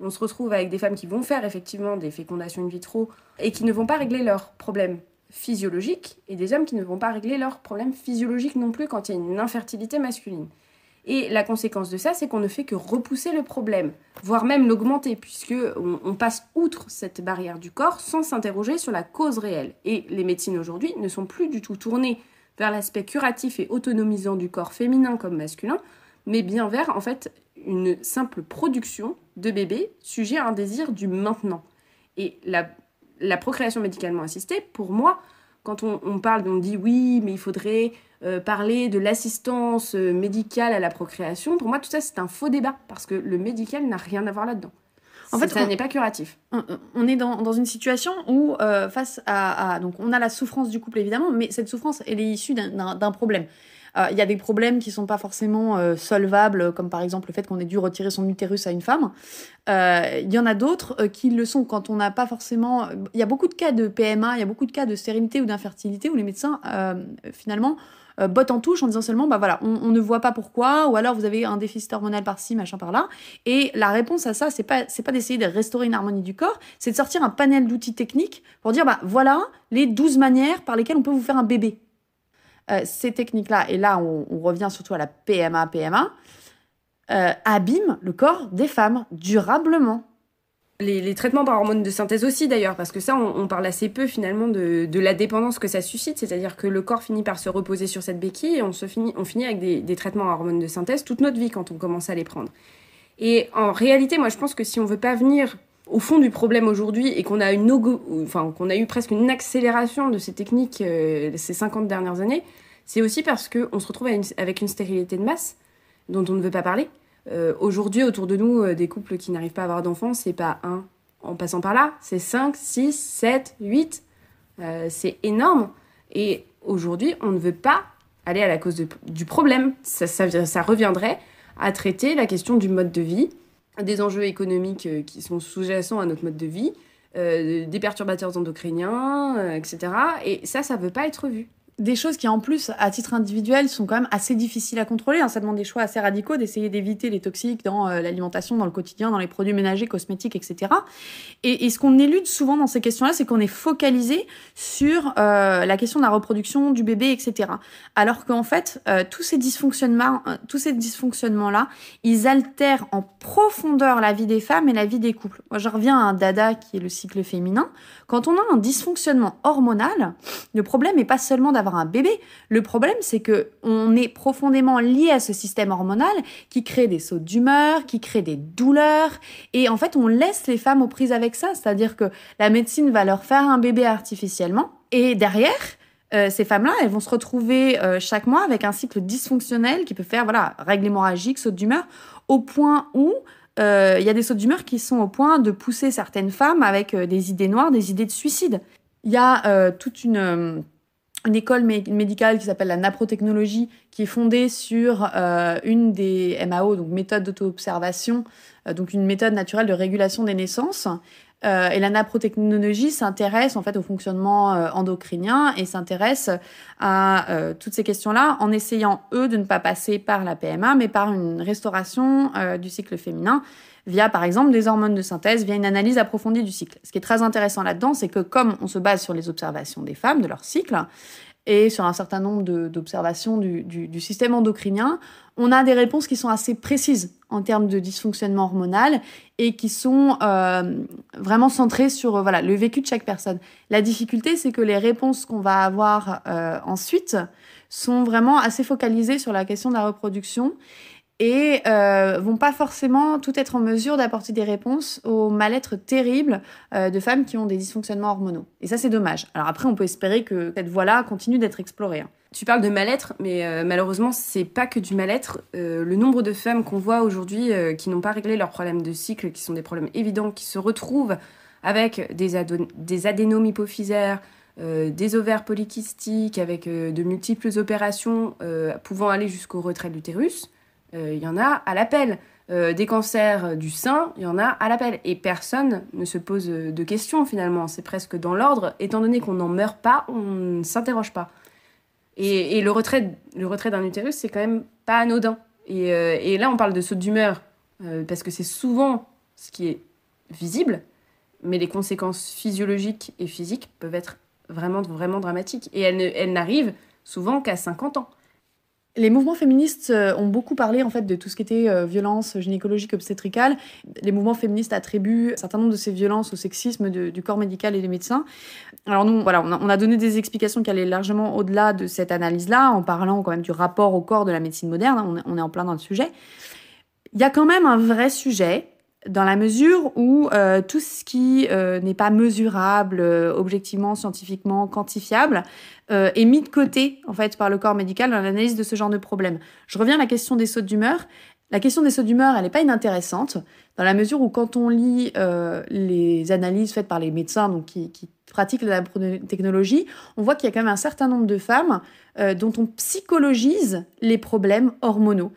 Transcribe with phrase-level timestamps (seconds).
[0.00, 3.52] On se retrouve avec des femmes qui vont faire effectivement des fécondations in vitro et
[3.52, 4.98] qui ne vont pas régler leurs problèmes
[5.30, 9.08] physiologiques et des hommes qui ne vont pas régler leurs problèmes physiologiques non plus quand
[9.08, 10.48] il y a une infertilité masculine.
[11.06, 13.92] Et la conséquence de ça, c'est qu'on ne fait que repousser le problème,
[14.22, 19.02] voire même l'augmenter, puisque on, passe outre cette barrière du corps sans s'interroger sur la
[19.02, 19.74] cause réelle.
[19.84, 22.20] Et les médecines aujourd'hui ne sont plus du tout tournées
[22.58, 25.78] vers l'aspect curatif et autonomisant du corps féminin comme masculin,
[26.26, 27.32] mais bien vers en fait
[27.66, 31.64] une simple production de bébés sujet à un désir du maintenant.
[32.16, 32.68] Et la,
[33.36, 35.20] procréation médicalement assistée, pour moi,
[35.62, 37.92] quand on, parle, on dit oui, mais il faudrait
[38.22, 42.28] euh, parler de l'assistance euh, médicale à la procréation, pour moi tout ça c'est un
[42.28, 44.72] faux débat, parce que le médical n'a rien à voir là-dedans.
[45.34, 46.38] En fait, ça n'est pas curatif.
[46.94, 50.80] On, est dans, une situation où, euh, face à, Donc, on a la souffrance du
[50.80, 53.46] couple, évidemment, mais cette souffrance, elle est issue d'un problème.
[53.96, 57.28] Euh, il y a des problèmes qui sont pas forcément euh, solvables, comme par exemple
[57.28, 59.12] le fait qu'on ait dû retirer son utérus à une femme.
[59.68, 62.88] Il y en a d'autres qui le sont quand on n'a pas forcément.
[63.12, 64.96] Il y a beaucoup de cas de PMA, il y a beaucoup de cas de
[64.96, 66.60] stérilité ou d'infertilité où les médecins,
[67.32, 67.76] finalement,
[68.20, 70.96] euh, botte en touche en disant seulement, bah voilà, on, ne voit pas pourquoi, ou
[70.96, 73.08] alors vous avez un déficit hormonal par-ci, machin par-là.
[73.46, 76.34] Et la réponse à ça, c'est pas, c'est pas d'essayer de restaurer une harmonie du
[76.34, 80.62] corps, c'est de sortir un panel d'outils techniques pour dire, bah voilà les 12 manières
[80.62, 81.80] par lesquelles on peut vous faire un bébé.
[82.70, 86.10] Euh, ces techniques-là, et là on, revient surtout à la PMA, PMA,
[87.10, 90.04] euh, abîment le corps des femmes durablement.
[90.80, 94.08] Les, traitements par hormones de synthèse aussi d'ailleurs, parce que ça, on, parle assez peu
[94.08, 97.86] finalement de, la dépendance que ça suscite, c'est-à-dire que le corps finit par se reposer
[97.86, 100.66] sur cette béquille et on, se finit, on finit avec des, traitements à hormones de
[100.66, 102.50] synthèse toute notre vie quand on commence à les prendre.
[103.20, 106.30] Et en réalité, moi je pense que si on veut pas venir au fond du
[106.30, 107.52] problème aujourd'hui et qu'on a,
[108.24, 112.42] enfin, a eu presque une accélération de ces techniques euh, ces 50 dernières années,
[112.84, 115.56] c'est aussi parce qu'on se retrouve avec une stérilité de masse
[116.08, 116.88] dont on ne veut pas parler.
[117.30, 120.32] Euh, aujourd'hui, autour de nous, euh, des couples qui n'arrivent pas à avoir d'enfants, c'est
[120.32, 120.84] pas un
[121.22, 124.02] en passant par là, c'est 5, 6, 7, 8.
[124.90, 125.70] c'est énorme.
[126.12, 127.84] Et aujourd'hui, on ne veut pas
[128.26, 129.74] aller à la cause du problème.
[129.82, 131.18] Ça, reviendrait
[131.58, 133.30] à traiter la question du mode de vie,
[133.82, 136.72] des enjeux économiques euh, qui sont sous-jacents à notre mode de vie,
[137.16, 139.92] euh, des perturbateurs endocriniens, euh, etc.
[140.24, 143.14] Et ça, ça ne veut pas être vu des choses qui en plus, à titre
[143.14, 145.20] individuel, sont quand même assez difficiles à contrôler.
[145.20, 145.28] Hein.
[145.28, 148.70] Ça demande des choix assez radicaux d'essayer d'éviter les toxiques dans euh, l'alimentation, dans le
[148.70, 150.72] quotidien, dans les produits ménagers, cosmétiques, etc.
[151.42, 155.76] Et, ce qu'on élude souvent dans ces questions-là, c'est qu'on est focalisé sur euh, la
[155.76, 157.50] question de la reproduction du bébé, etc.
[157.96, 161.68] Alors qu'en fait, euh, tous ces dysfonctionnements, tous ces dysfonctionnements-là,
[162.04, 165.42] ils altèrent en profondeur la vie des femmes et la vie des couples.
[165.50, 167.70] Moi, je reviens à un dada qui est le cycle féminin.
[168.06, 170.14] Quand on a un dysfonctionnement hormonal,
[170.54, 172.10] le problème n'est pas seulement d'avoir un bébé.
[172.48, 176.14] Le problème, c'est que on est profondément lié à ce système hormonal
[176.50, 179.12] qui crée des sauts d'humeur, qui crée des douleurs.
[179.52, 181.48] Et en fait, on laisse les femmes aux prises avec ça.
[181.54, 184.70] C'est-à-dire que la médecine va leur faire un bébé artificiellement.
[184.92, 185.50] Et derrière,
[186.14, 189.94] euh, ces femmes-là, elles vont se retrouver euh, chaque mois avec un cycle dysfonctionnel qui
[189.94, 191.84] peut faire, voilà, règle hémorragique, saut d'humeur,
[192.28, 193.12] au point où
[193.58, 196.62] euh, il y a des sauts d'humeur qui sont au point de pousser certaines femmes
[196.62, 198.60] avec des idées noires, des idées de suicide.
[199.02, 200.64] Il y a toute une
[201.26, 206.76] une école médicale qui s'appelle la naprotechnologie, qui est fondée sur euh, une des MAO,
[206.76, 208.24] donc méthode d'auto-observation,
[208.68, 210.86] euh, donc une méthode naturelle de régulation des naissances.
[211.44, 216.30] Euh, et la naprotechnologie s'intéresse en fait au fonctionnement endocrinien et s'intéresse
[216.80, 217.26] à
[217.58, 221.12] toutes ces questions-là en essayant eux de ne pas passer par la PMA, mais par
[221.12, 223.42] une restauration du cycle féminin
[223.86, 226.78] via par exemple des hormones de synthèse, via une analyse approfondie du cycle.
[226.82, 229.82] Ce qui est très intéressant là-dedans, c'est que comme on se base sur les observations
[229.82, 230.86] des femmes, de leur cycle,
[231.46, 234.98] et sur un certain nombre d'observations du, système endocrinien,
[235.36, 239.00] on a des réponses qui sont assez précises en termes de dysfonctionnement hormonal
[239.36, 240.84] et qui sont euh,
[241.18, 243.40] vraiment centrées sur voilà, le vécu de chaque personne.
[243.68, 247.16] La difficulté, c'est que les réponses qu'on va avoir euh, ensuite
[247.68, 250.54] sont vraiment assez focalisées sur la question de la reproduction
[251.20, 256.42] et euh, vont pas forcément tout être en mesure d'apporter des réponses au mal-être terrible
[256.74, 258.46] euh, de femmes qui ont des dysfonctionnements hormonaux.
[258.60, 259.26] Et ça, c'est dommage.
[259.34, 262.00] Alors après, on peut espérer que cette voie-là continue d'être explorée.
[262.00, 262.10] Hein.
[262.32, 265.42] Tu parles de mal-être, mais euh, malheureusement, c'est pas que du mal-être.
[265.54, 268.92] Euh, le nombre de femmes qu'on voit aujourd'hui qui n'ont pas réglé leurs problèmes de
[268.92, 271.16] cycle, qui sont des problèmes évidents, qui se retrouvent
[271.62, 272.36] avec des,
[273.06, 274.20] adénomes hypophysaires,
[274.58, 278.34] des ovaires polykystiques, avec de multiples opérations
[278.82, 280.50] pouvant aller jusqu'au retrait de l'utérus,
[280.94, 282.18] il euh, y en a à l'appel.
[282.50, 285.00] Euh, des cancers du sein, il y en a à l'appel.
[285.04, 287.68] Et personne ne se pose de questions finalement.
[287.68, 288.74] C'est presque dans l'ordre.
[288.78, 291.30] Étant donné qu'on n'en meurt pas, on ne s'interroge pas.
[292.16, 295.36] Et, le retrait, le retrait d'un utérus, c'est quand même pas anodin.
[295.66, 297.42] Et, euh, là, on parle de saut d'humeur
[298.06, 299.80] parce que c'est souvent ce qui est
[300.30, 300.80] visible,
[301.42, 304.16] mais les conséquences physiologiques et physiques peuvent être
[304.48, 305.68] vraiment, vraiment dramatiques.
[305.72, 306.72] Et elles, elles n'arrivent
[307.02, 308.08] souvent qu'à 50 ans.
[308.96, 311.84] Les mouvements féministes euh, ont beaucoup parlé en fait de tout ce qui était euh,
[311.84, 313.56] violence gynécologique obstétricale.
[314.02, 317.74] Les mouvements féministes attribuent un certain nombre de ces violences au sexisme du corps médical
[317.74, 318.24] et des médecins.
[318.86, 322.70] Alors nous, voilà, on a, donné des explications qui allaient largement au-delà de cette analyse-là,
[322.70, 325.20] en parlant quand même du rapport au corps de la médecine moderne.
[325.26, 326.12] On, on est en plein dans le sujet.
[327.12, 328.68] Il y a quand même un vrai sujet
[329.08, 334.66] dans la mesure où euh, tout ce qui euh, n'est pas mesurable, euh, objectivement, scientifiquement,
[334.66, 335.42] quantifiable,
[335.90, 338.88] est mis de côté en fait par le corps médical dans l'analyse de ce genre
[338.88, 339.38] de problème.
[339.66, 341.06] Je reviens à la question des sautes d'humeur.
[341.50, 343.36] La question des sauts d'humeur, elle n'est pas inintéressante
[343.76, 345.12] dans la mesure où quand on lit
[345.68, 349.84] les analyses faites par les médecins donc qui, qui pratiquent la technologie,
[350.16, 351.82] on voit qu'il y a quand même un certain nombre de femmes
[352.18, 355.32] dont on psychologise les problèmes hormonaux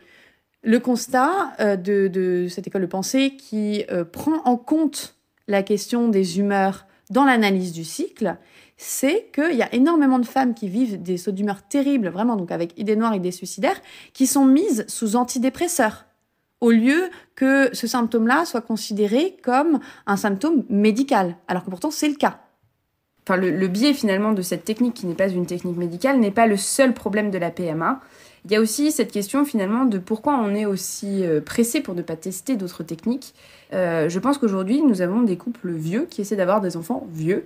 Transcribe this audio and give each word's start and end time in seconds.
le 0.68 0.80
constat 0.80 1.54
euh, 1.60 1.76
de, 1.76 2.46
cette 2.50 2.66
école 2.66 2.82
de 2.82 2.86
pensée 2.86 3.36
qui 3.36 3.86
euh, 3.90 4.04
prend 4.04 4.42
en 4.44 4.58
compte 4.58 5.16
la 5.46 5.62
question 5.62 6.08
des 6.08 6.38
humeurs 6.38 6.84
dans 7.08 7.24
l'analyse 7.24 7.72
du 7.72 7.84
cycle, 7.84 8.36
c'est 8.76 9.30
qu'il 9.34 9.56
y 9.56 9.62
a 9.62 9.74
énormément 9.74 10.18
de 10.18 10.26
femmes 10.26 10.52
qui 10.52 10.68
vivent 10.68 11.02
des 11.02 11.16
sauts 11.16 11.32
d'humeur 11.32 11.62
terribles, 11.62 12.08
vraiment, 12.08 12.36
donc 12.36 12.52
avec 12.52 12.78
idées 12.78 12.96
noires, 12.96 13.14
idées 13.14 13.30
suicidaires, 13.30 13.80
qui 14.12 14.26
sont 14.26 14.44
mises 14.44 14.84
sous 14.88 15.16
antidépresseurs, 15.16 16.04
au 16.60 16.70
lieu 16.70 17.08
que 17.34 17.74
ce 17.74 17.86
symptôme-là 17.86 18.44
soit 18.44 18.60
considéré 18.60 19.38
comme 19.42 19.80
un 20.06 20.18
symptôme 20.18 20.64
médical, 20.68 21.36
alors 21.48 21.64
que 21.64 21.70
pourtant 21.70 21.90
c'est 21.90 22.08
le 22.08 22.16
cas. 22.16 22.40
Enfin, 23.24 23.38
le 23.38 23.68
biais 23.68 23.94
finalement 23.94 24.32
de 24.32 24.42
cette 24.42 24.64
technique 24.64 24.94
qui 24.94 25.06
n'est 25.06 25.14
pas 25.14 25.28
une 25.28 25.46
technique 25.46 25.76
médicale 25.78 26.18
n'est 26.18 26.30
pas 26.30 26.46
le 26.46 26.58
seul 26.58 26.92
problème 26.92 27.30
de 27.30 27.38
la 27.38 27.50
PMA. 27.50 28.00
Il 28.48 28.54
y 28.54 28.56
a 28.56 28.62
aussi 28.62 28.92
cette 28.92 29.12
question 29.12 29.44
finalement 29.44 29.84
de 29.84 29.98
pourquoi 29.98 30.38
on 30.38 30.54
est 30.54 30.64
aussi 30.64 31.22
euh, 31.22 31.42
pressé 31.42 31.82
pour 31.82 31.94
ne 31.94 32.00
pas 32.00 32.16
tester 32.16 32.56
d'autres 32.56 32.82
techniques. 32.82 33.34
Euh, 33.74 34.08
je 34.08 34.18
pense 34.18 34.38
qu'aujourd'hui, 34.38 34.80
nous 34.80 35.02
avons 35.02 35.20
des 35.20 35.36
couples 35.36 35.70
vieux 35.70 36.06
qui 36.08 36.22
essaient 36.22 36.34
d'avoir 36.34 36.62
des 36.62 36.78
enfants 36.78 37.06
vieux. 37.12 37.44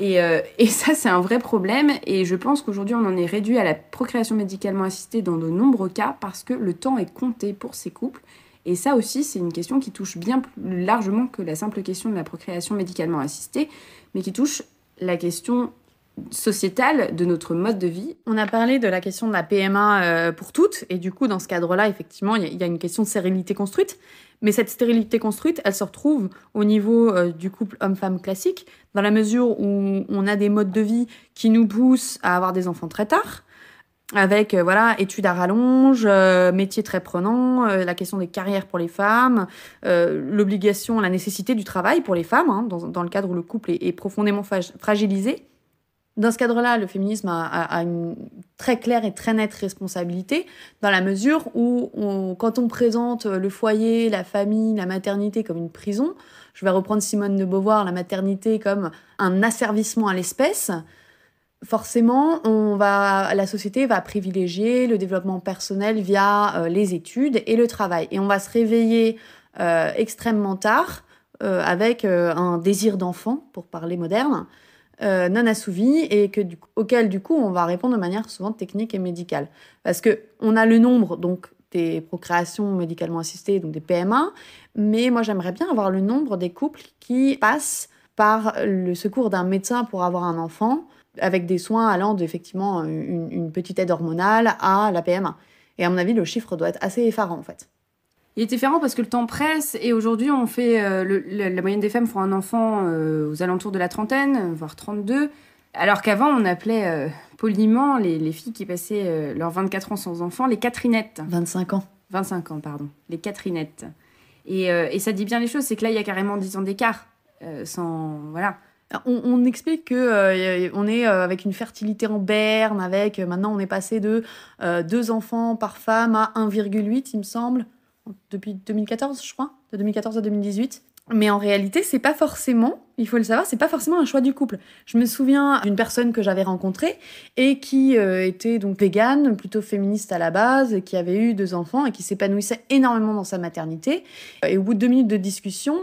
Euh, 0.00 0.42
et 0.58 0.66
ça, 0.68 0.94
c'est 0.94 1.08
un 1.08 1.20
vrai 1.20 1.40
problème. 1.40 1.90
Et 2.06 2.24
je 2.24 2.36
pense 2.36 2.62
qu'aujourd'hui, 2.62 2.94
on 2.94 3.04
en 3.04 3.16
est 3.16 3.26
réduit 3.26 3.58
à 3.58 3.64
la 3.64 3.74
procréation 3.74 4.36
médicalement 4.36 4.84
assistée 4.84 5.22
dans 5.22 5.38
de 5.38 5.48
nombreux 5.48 5.88
cas 5.88 6.16
parce 6.20 6.44
que 6.44 6.54
le 6.54 6.72
temps 6.72 6.98
est 6.98 7.12
compté 7.12 7.52
pour 7.52 7.74
ces 7.74 7.90
couples. 7.90 8.22
Et 8.64 8.76
ça 8.76 8.94
aussi, 8.94 9.24
c'est 9.24 9.40
une 9.40 9.52
question 9.52 9.80
qui 9.80 9.90
touche 9.90 10.18
bien 10.18 10.38
plus 10.38 10.84
largement 10.84 11.26
que 11.26 11.42
la 11.42 11.56
simple 11.56 11.82
question 11.82 12.10
de 12.10 12.14
la 12.14 12.22
procréation 12.22 12.76
médicalement 12.76 13.18
assistée, 13.18 13.68
mais 14.14 14.22
qui 14.22 14.32
touche 14.32 14.62
la 15.00 15.16
question 15.16 15.72
sociétale 16.30 17.14
de 17.14 17.24
notre 17.24 17.54
mode 17.54 17.78
de 17.78 17.86
vie. 17.86 18.16
On 18.26 18.38
a 18.38 18.46
parlé 18.46 18.78
de 18.78 18.88
la 18.88 19.00
question 19.00 19.26
de 19.26 19.32
la 19.32 19.42
PMA 19.42 20.04
euh, 20.04 20.32
pour 20.32 20.52
toutes, 20.52 20.84
et 20.88 20.98
du 20.98 21.12
coup, 21.12 21.26
dans 21.26 21.38
ce 21.38 21.48
cadre-là, 21.48 21.88
effectivement, 21.88 22.36
il 22.36 22.54
y, 22.54 22.62
a 22.62 22.66
une 22.66 22.78
question 22.78 23.02
de 23.02 23.08
stérilité 23.08 23.54
construite. 23.54 23.98
Mais 24.42 24.52
cette 24.52 24.68
stérilité 24.68 25.18
construite, 25.18 25.60
elle 25.64 25.74
se 25.74 25.84
retrouve 25.84 26.28
au 26.52 26.64
niveau 26.64 27.08
euh, 27.10 27.32
du 27.32 27.50
couple 27.50 27.76
homme-femme 27.80 28.20
classique, 28.20 28.66
dans 28.94 29.02
la 29.02 29.10
mesure 29.10 29.58
où 29.58 30.04
on 30.08 30.26
a 30.26 30.36
des 30.36 30.48
modes 30.48 30.70
de 30.70 30.80
vie 30.80 31.06
qui 31.34 31.50
nous 31.50 31.66
poussent 31.66 32.18
à 32.22 32.36
avoir 32.36 32.52
des 32.52 32.68
enfants 32.68 32.88
très 32.88 33.06
tard, 33.06 33.42
avec 34.14 34.54
euh, 34.54 34.62
voilà 34.62 34.94
études 35.00 35.26
à 35.26 35.32
rallonge, 35.32 36.06
métiers 36.52 36.82
très 36.82 37.00
prenants, 37.00 37.64
la 37.64 37.94
question 37.94 38.18
des 38.18 38.28
carrières 38.28 38.66
pour 38.66 38.78
les 38.78 38.88
femmes, 38.88 39.46
l'obligation, 39.82 41.00
la 41.00 41.10
nécessité 41.10 41.54
du 41.54 41.64
travail 41.64 42.02
pour 42.02 42.14
les 42.14 42.24
femmes, 42.24 42.50
hein, 42.50 42.62
dans, 42.68 43.02
le 43.02 43.08
cadre 43.08 43.30
où 43.30 43.34
le 43.34 43.42
couple 43.42 43.72
est 43.72 43.92
profondément 43.92 44.42
fragilisé. 44.78 45.48
Dans 46.16 46.30
ce 46.30 46.38
cadre-là, 46.38 46.78
le 46.78 46.86
féminisme 46.86 47.28
a, 47.28 47.82
une 47.82 48.14
très 48.56 48.78
claire 48.78 49.04
et 49.04 49.12
très 49.12 49.34
nette 49.34 49.54
responsabilité, 49.54 50.46
dans 50.80 50.90
la 50.90 51.00
mesure 51.00 51.48
où, 51.56 51.90
quand 52.38 52.60
on 52.60 52.68
présente 52.68 53.26
le 53.26 53.48
foyer, 53.48 54.10
la 54.10 54.22
famille, 54.22 54.76
la 54.76 54.86
maternité 54.86 55.42
comme 55.42 55.56
une 55.56 55.70
prison, 55.70 56.14
je 56.52 56.64
vais 56.64 56.70
reprendre 56.70 57.02
Simone 57.02 57.36
de 57.36 57.44
Beauvoir, 57.44 57.84
la 57.84 57.90
maternité 57.90 58.60
comme 58.60 58.92
un 59.18 59.42
asservissement 59.42 60.06
à 60.06 60.14
l'espèce, 60.14 60.70
forcément, 61.64 62.40
la 62.78 63.46
société 63.46 63.86
va 63.86 64.00
privilégier 64.00 64.86
le 64.86 64.98
développement 64.98 65.40
personnel 65.40 66.00
via 66.00 66.56
euh, 66.56 66.68
les 66.68 66.94
études 66.94 67.42
et 67.46 67.56
le 67.56 67.66
travail. 67.66 68.06
Et 68.10 68.20
on 68.20 68.26
va 68.26 68.38
se 68.38 68.50
réveiller 68.50 69.18
euh, 69.60 69.90
extrêmement 69.96 70.56
tard 70.56 71.04
euh, 71.42 71.62
avec 71.64 72.04
un 72.04 72.58
désir 72.58 72.96
d'enfant, 72.96 73.48
pour 73.52 73.66
parler 73.66 73.96
moderne, 73.96 74.46
euh, 75.02 75.28
non 75.28 75.46
assouvi 75.46 76.00
et 76.10 76.30
que, 76.30 76.40
du, 76.40 76.58
auquel 76.76 77.08
du 77.08 77.20
coup 77.20 77.34
on 77.34 77.50
va 77.50 77.64
répondre 77.64 77.94
de 77.94 78.00
manière 78.00 78.28
souvent 78.30 78.52
technique 78.52 78.94
et 78.94 78.98
médicale. 78.98 79.48
Parce 79.82 80.00
que 80.00 80.20
on 80.40 80.56
a 80.56 80.66
le 80.66 80.78
nombre 80.78 81.16
donc 81.16 81.48
des 81.70 82.00
procréations 82.00 82.70
médicalement 82.72 83.18
assistées, 83.18 83.58
donc 83.58 83.72
des 83.72 83.80
PMA, 83.80 84.32
mais 84.76 85.10
moi 85.10 85.22
j'aimerais 85.22 85.52
bien 85.52 85.68
avoir 85.68 85.90
le 85.90 86.00
nombre 86.00 86.36
des 86.36 86.50
couples 86.50 86.82
qui 87.00 87.36
passent 87.36 87.88
par 88.14 88.54
le 88.64 88.94
secours 88.94 89.30
d'un 89.30 89.44
médecin 89.44 89.84
pour 89.84 90.04
avoir 90.04 90.22
un 90.22 90.38
enfant, 90.38 90.84
avec 91.18 91.46
des 91.46 91.58
soins 91.58 91.88
allant 91.88 92.14
d'effectivement 92.14 92.84
une, 92.84 93.28
une 93.32 93.50
petite 93.50 93.78
aide 93.80 93.90
hormonale 93.90 94.56
à 94.60 94.92
la 94.92 95.02
PMA. 95.02 95.36
Et 95.78 95.84
à 95.84 95.90
mon 95.90 95.98
avis, 95.98 96.12
le 96.12 96.24
chiffre 96.24 96.56
doit 96.56 96.68
être 96.68 96.78
assez 96.80 97.02
effarant 97.02 97.38
en 97.38 97.42
fait. 97.42 97.68
Il 98.36 98.42
est 98.42 98.46
différent 98.46 98.80
parce 98.80 98.94
que 98.94 99.02
le 99.02 99.08
temps 99.08 99.26
presse 99.26 99.76
et 99.80 99.92
aujourd'hui 99.92 100.30
on 100.30 100.46
fait 100.46 100.82
euh, 100.82 101.22
la 101.28 101.62
moyenne 101.62 101.80
des 101.80 101.88
femmes 101.88 102.06
font 102.06 102.20
un 102.20 102.32
enfant 102.32 102.80
euh, 102.82 103.30
aux 103.30 103.42
alentours 103.42 103.70
de 103.70 103.78
la 103.78 103.88
trentaine, 103.88 104.52
voire 104.54 104.74
32, 104.74 105.30
alors 105.72 106.02
qu'avant 106.02 106.26
on 106.26 106.44
appelait 106.44 106.86
euh, 106.86 107.08
poliment 107.38 107.96
les, 107.96 108.32
filles 108.32 108.52
qui 108.52 108.66
passaient 108.66 109.34
leurs 109.34 109.50
24 109.50 109.92
ans 109.92 109.96
sans 109.96 110.20
enfant 110.20 110.46
les 110.46 110.56
Catherinettes. 110.56 111.22
25 111.28 111.74
ans. 111.74 111.84
25 112.10 112.50
ans, 112.50 112.60
pardon. 112.60 112.88
Les 113.08 113.18
Catherinettes. 113.18 113.86
Et, 114.46 114.64
et 114.66 114.98
ça 114.98 115.12
dit 115.12 115.24
bien 115.24 115.40
les 115.40 115.46
choses, 115.46 115.64
c'est 115.64 115.76
que 115.76 115.84
là 115.84 115.90
il 115.90 115.94
y 115.94 115.98
a 115.98 116.02
carrément 116.02 116.36
10 116.36 116.56
ans 116.56 116.62
d'écart. 116.62 117.06
sans. 117.64 118.18
Voilà. 118.32 118.56
On, 119.06 119.44
explique 119.44 119.86
que 119.86 120.70
on 120.74 120.86
est 120.86 121.06
avec 121.06 121.44
une 121.44 121.52
fertilité 121.52 122.06
en 122.06 122.18
berne, 122.18 122.80
avec 122.80 123.18
maintenant 123.18 123.52
on 123.54 123.58
est 123.58 123.66
passé 123.66 124.00
de 124.00 124.22
deux 124.82 125.10
enfants 125.10 125.56
par 125.56 125.76
femme 125.78 126.14
à 126.14 126.32
1,8 126.36 127.10
il 127.14 127.18
me 127.18 127.22
semble 127.22 127.66
depuis 128.30 128.54
2014, 128.54 129.24
je 129.24 129.32
crois, 129.32 129.52
de 129.72 129.78
2014 129.78 130.18
à 130.18 130.20
2018. 130.20 130.82
Mais 131.12 131.28
en 131.28 131.36
réalité, 131.36 131.82
c'est 131.82 131.98
pas 131.98 132.14
forcément, 132.14 132.82
il 132.96 133.06
faut 133.06 133.18
le 133.18 133.24
savoir, 133.24 133.44
c'est 133.44 133.58
pas 133.58 133.68
forcément 133.68 134.00
un 134.00 134.06
choix 134.06 134.22
du 134.22 134.32
couple. 134.32 134.56
Je 134.86 134.96
me 134.96 135.04
souviens 135.04 135.60
d'une 135.62 135.76
personne 135.76 136.14
que 136.14 136.22
j'avais 136.22 136.42
rencontrée 136.42 136.98
et 137.36 137.58
qui 137.58 137.98
euh, 137.98 138.26
était 138.26 138.58
donc 138.58 138.80
végane, 138.80 139.36
plutôt 139.36 139.60
féministe 139.60 140.12
à 140.12 140.18
la 140.18 140.30
base, 140.30 140.80
qui 140.86 140.96
avait 140.96 141.18
eu 141.18 141.34
deux 141.34 141.52
enfants 141.52 141.84
et 141.84 141.92
qui 141.92 142.02
s'épanouissait 142.02 142.60
énormément 142.70 143.12
dans 143.12 143.24
sa 143.24 143.36
maternité. 143.36 144.02
Et 144.46 144.56
au 144.56 144.62
bout 144.62 144.72
de 144.72 144.78
deux 144.78 144.86
minutes 144.86 145.08
de 145.08 145.18
discussion, 145.18 145.76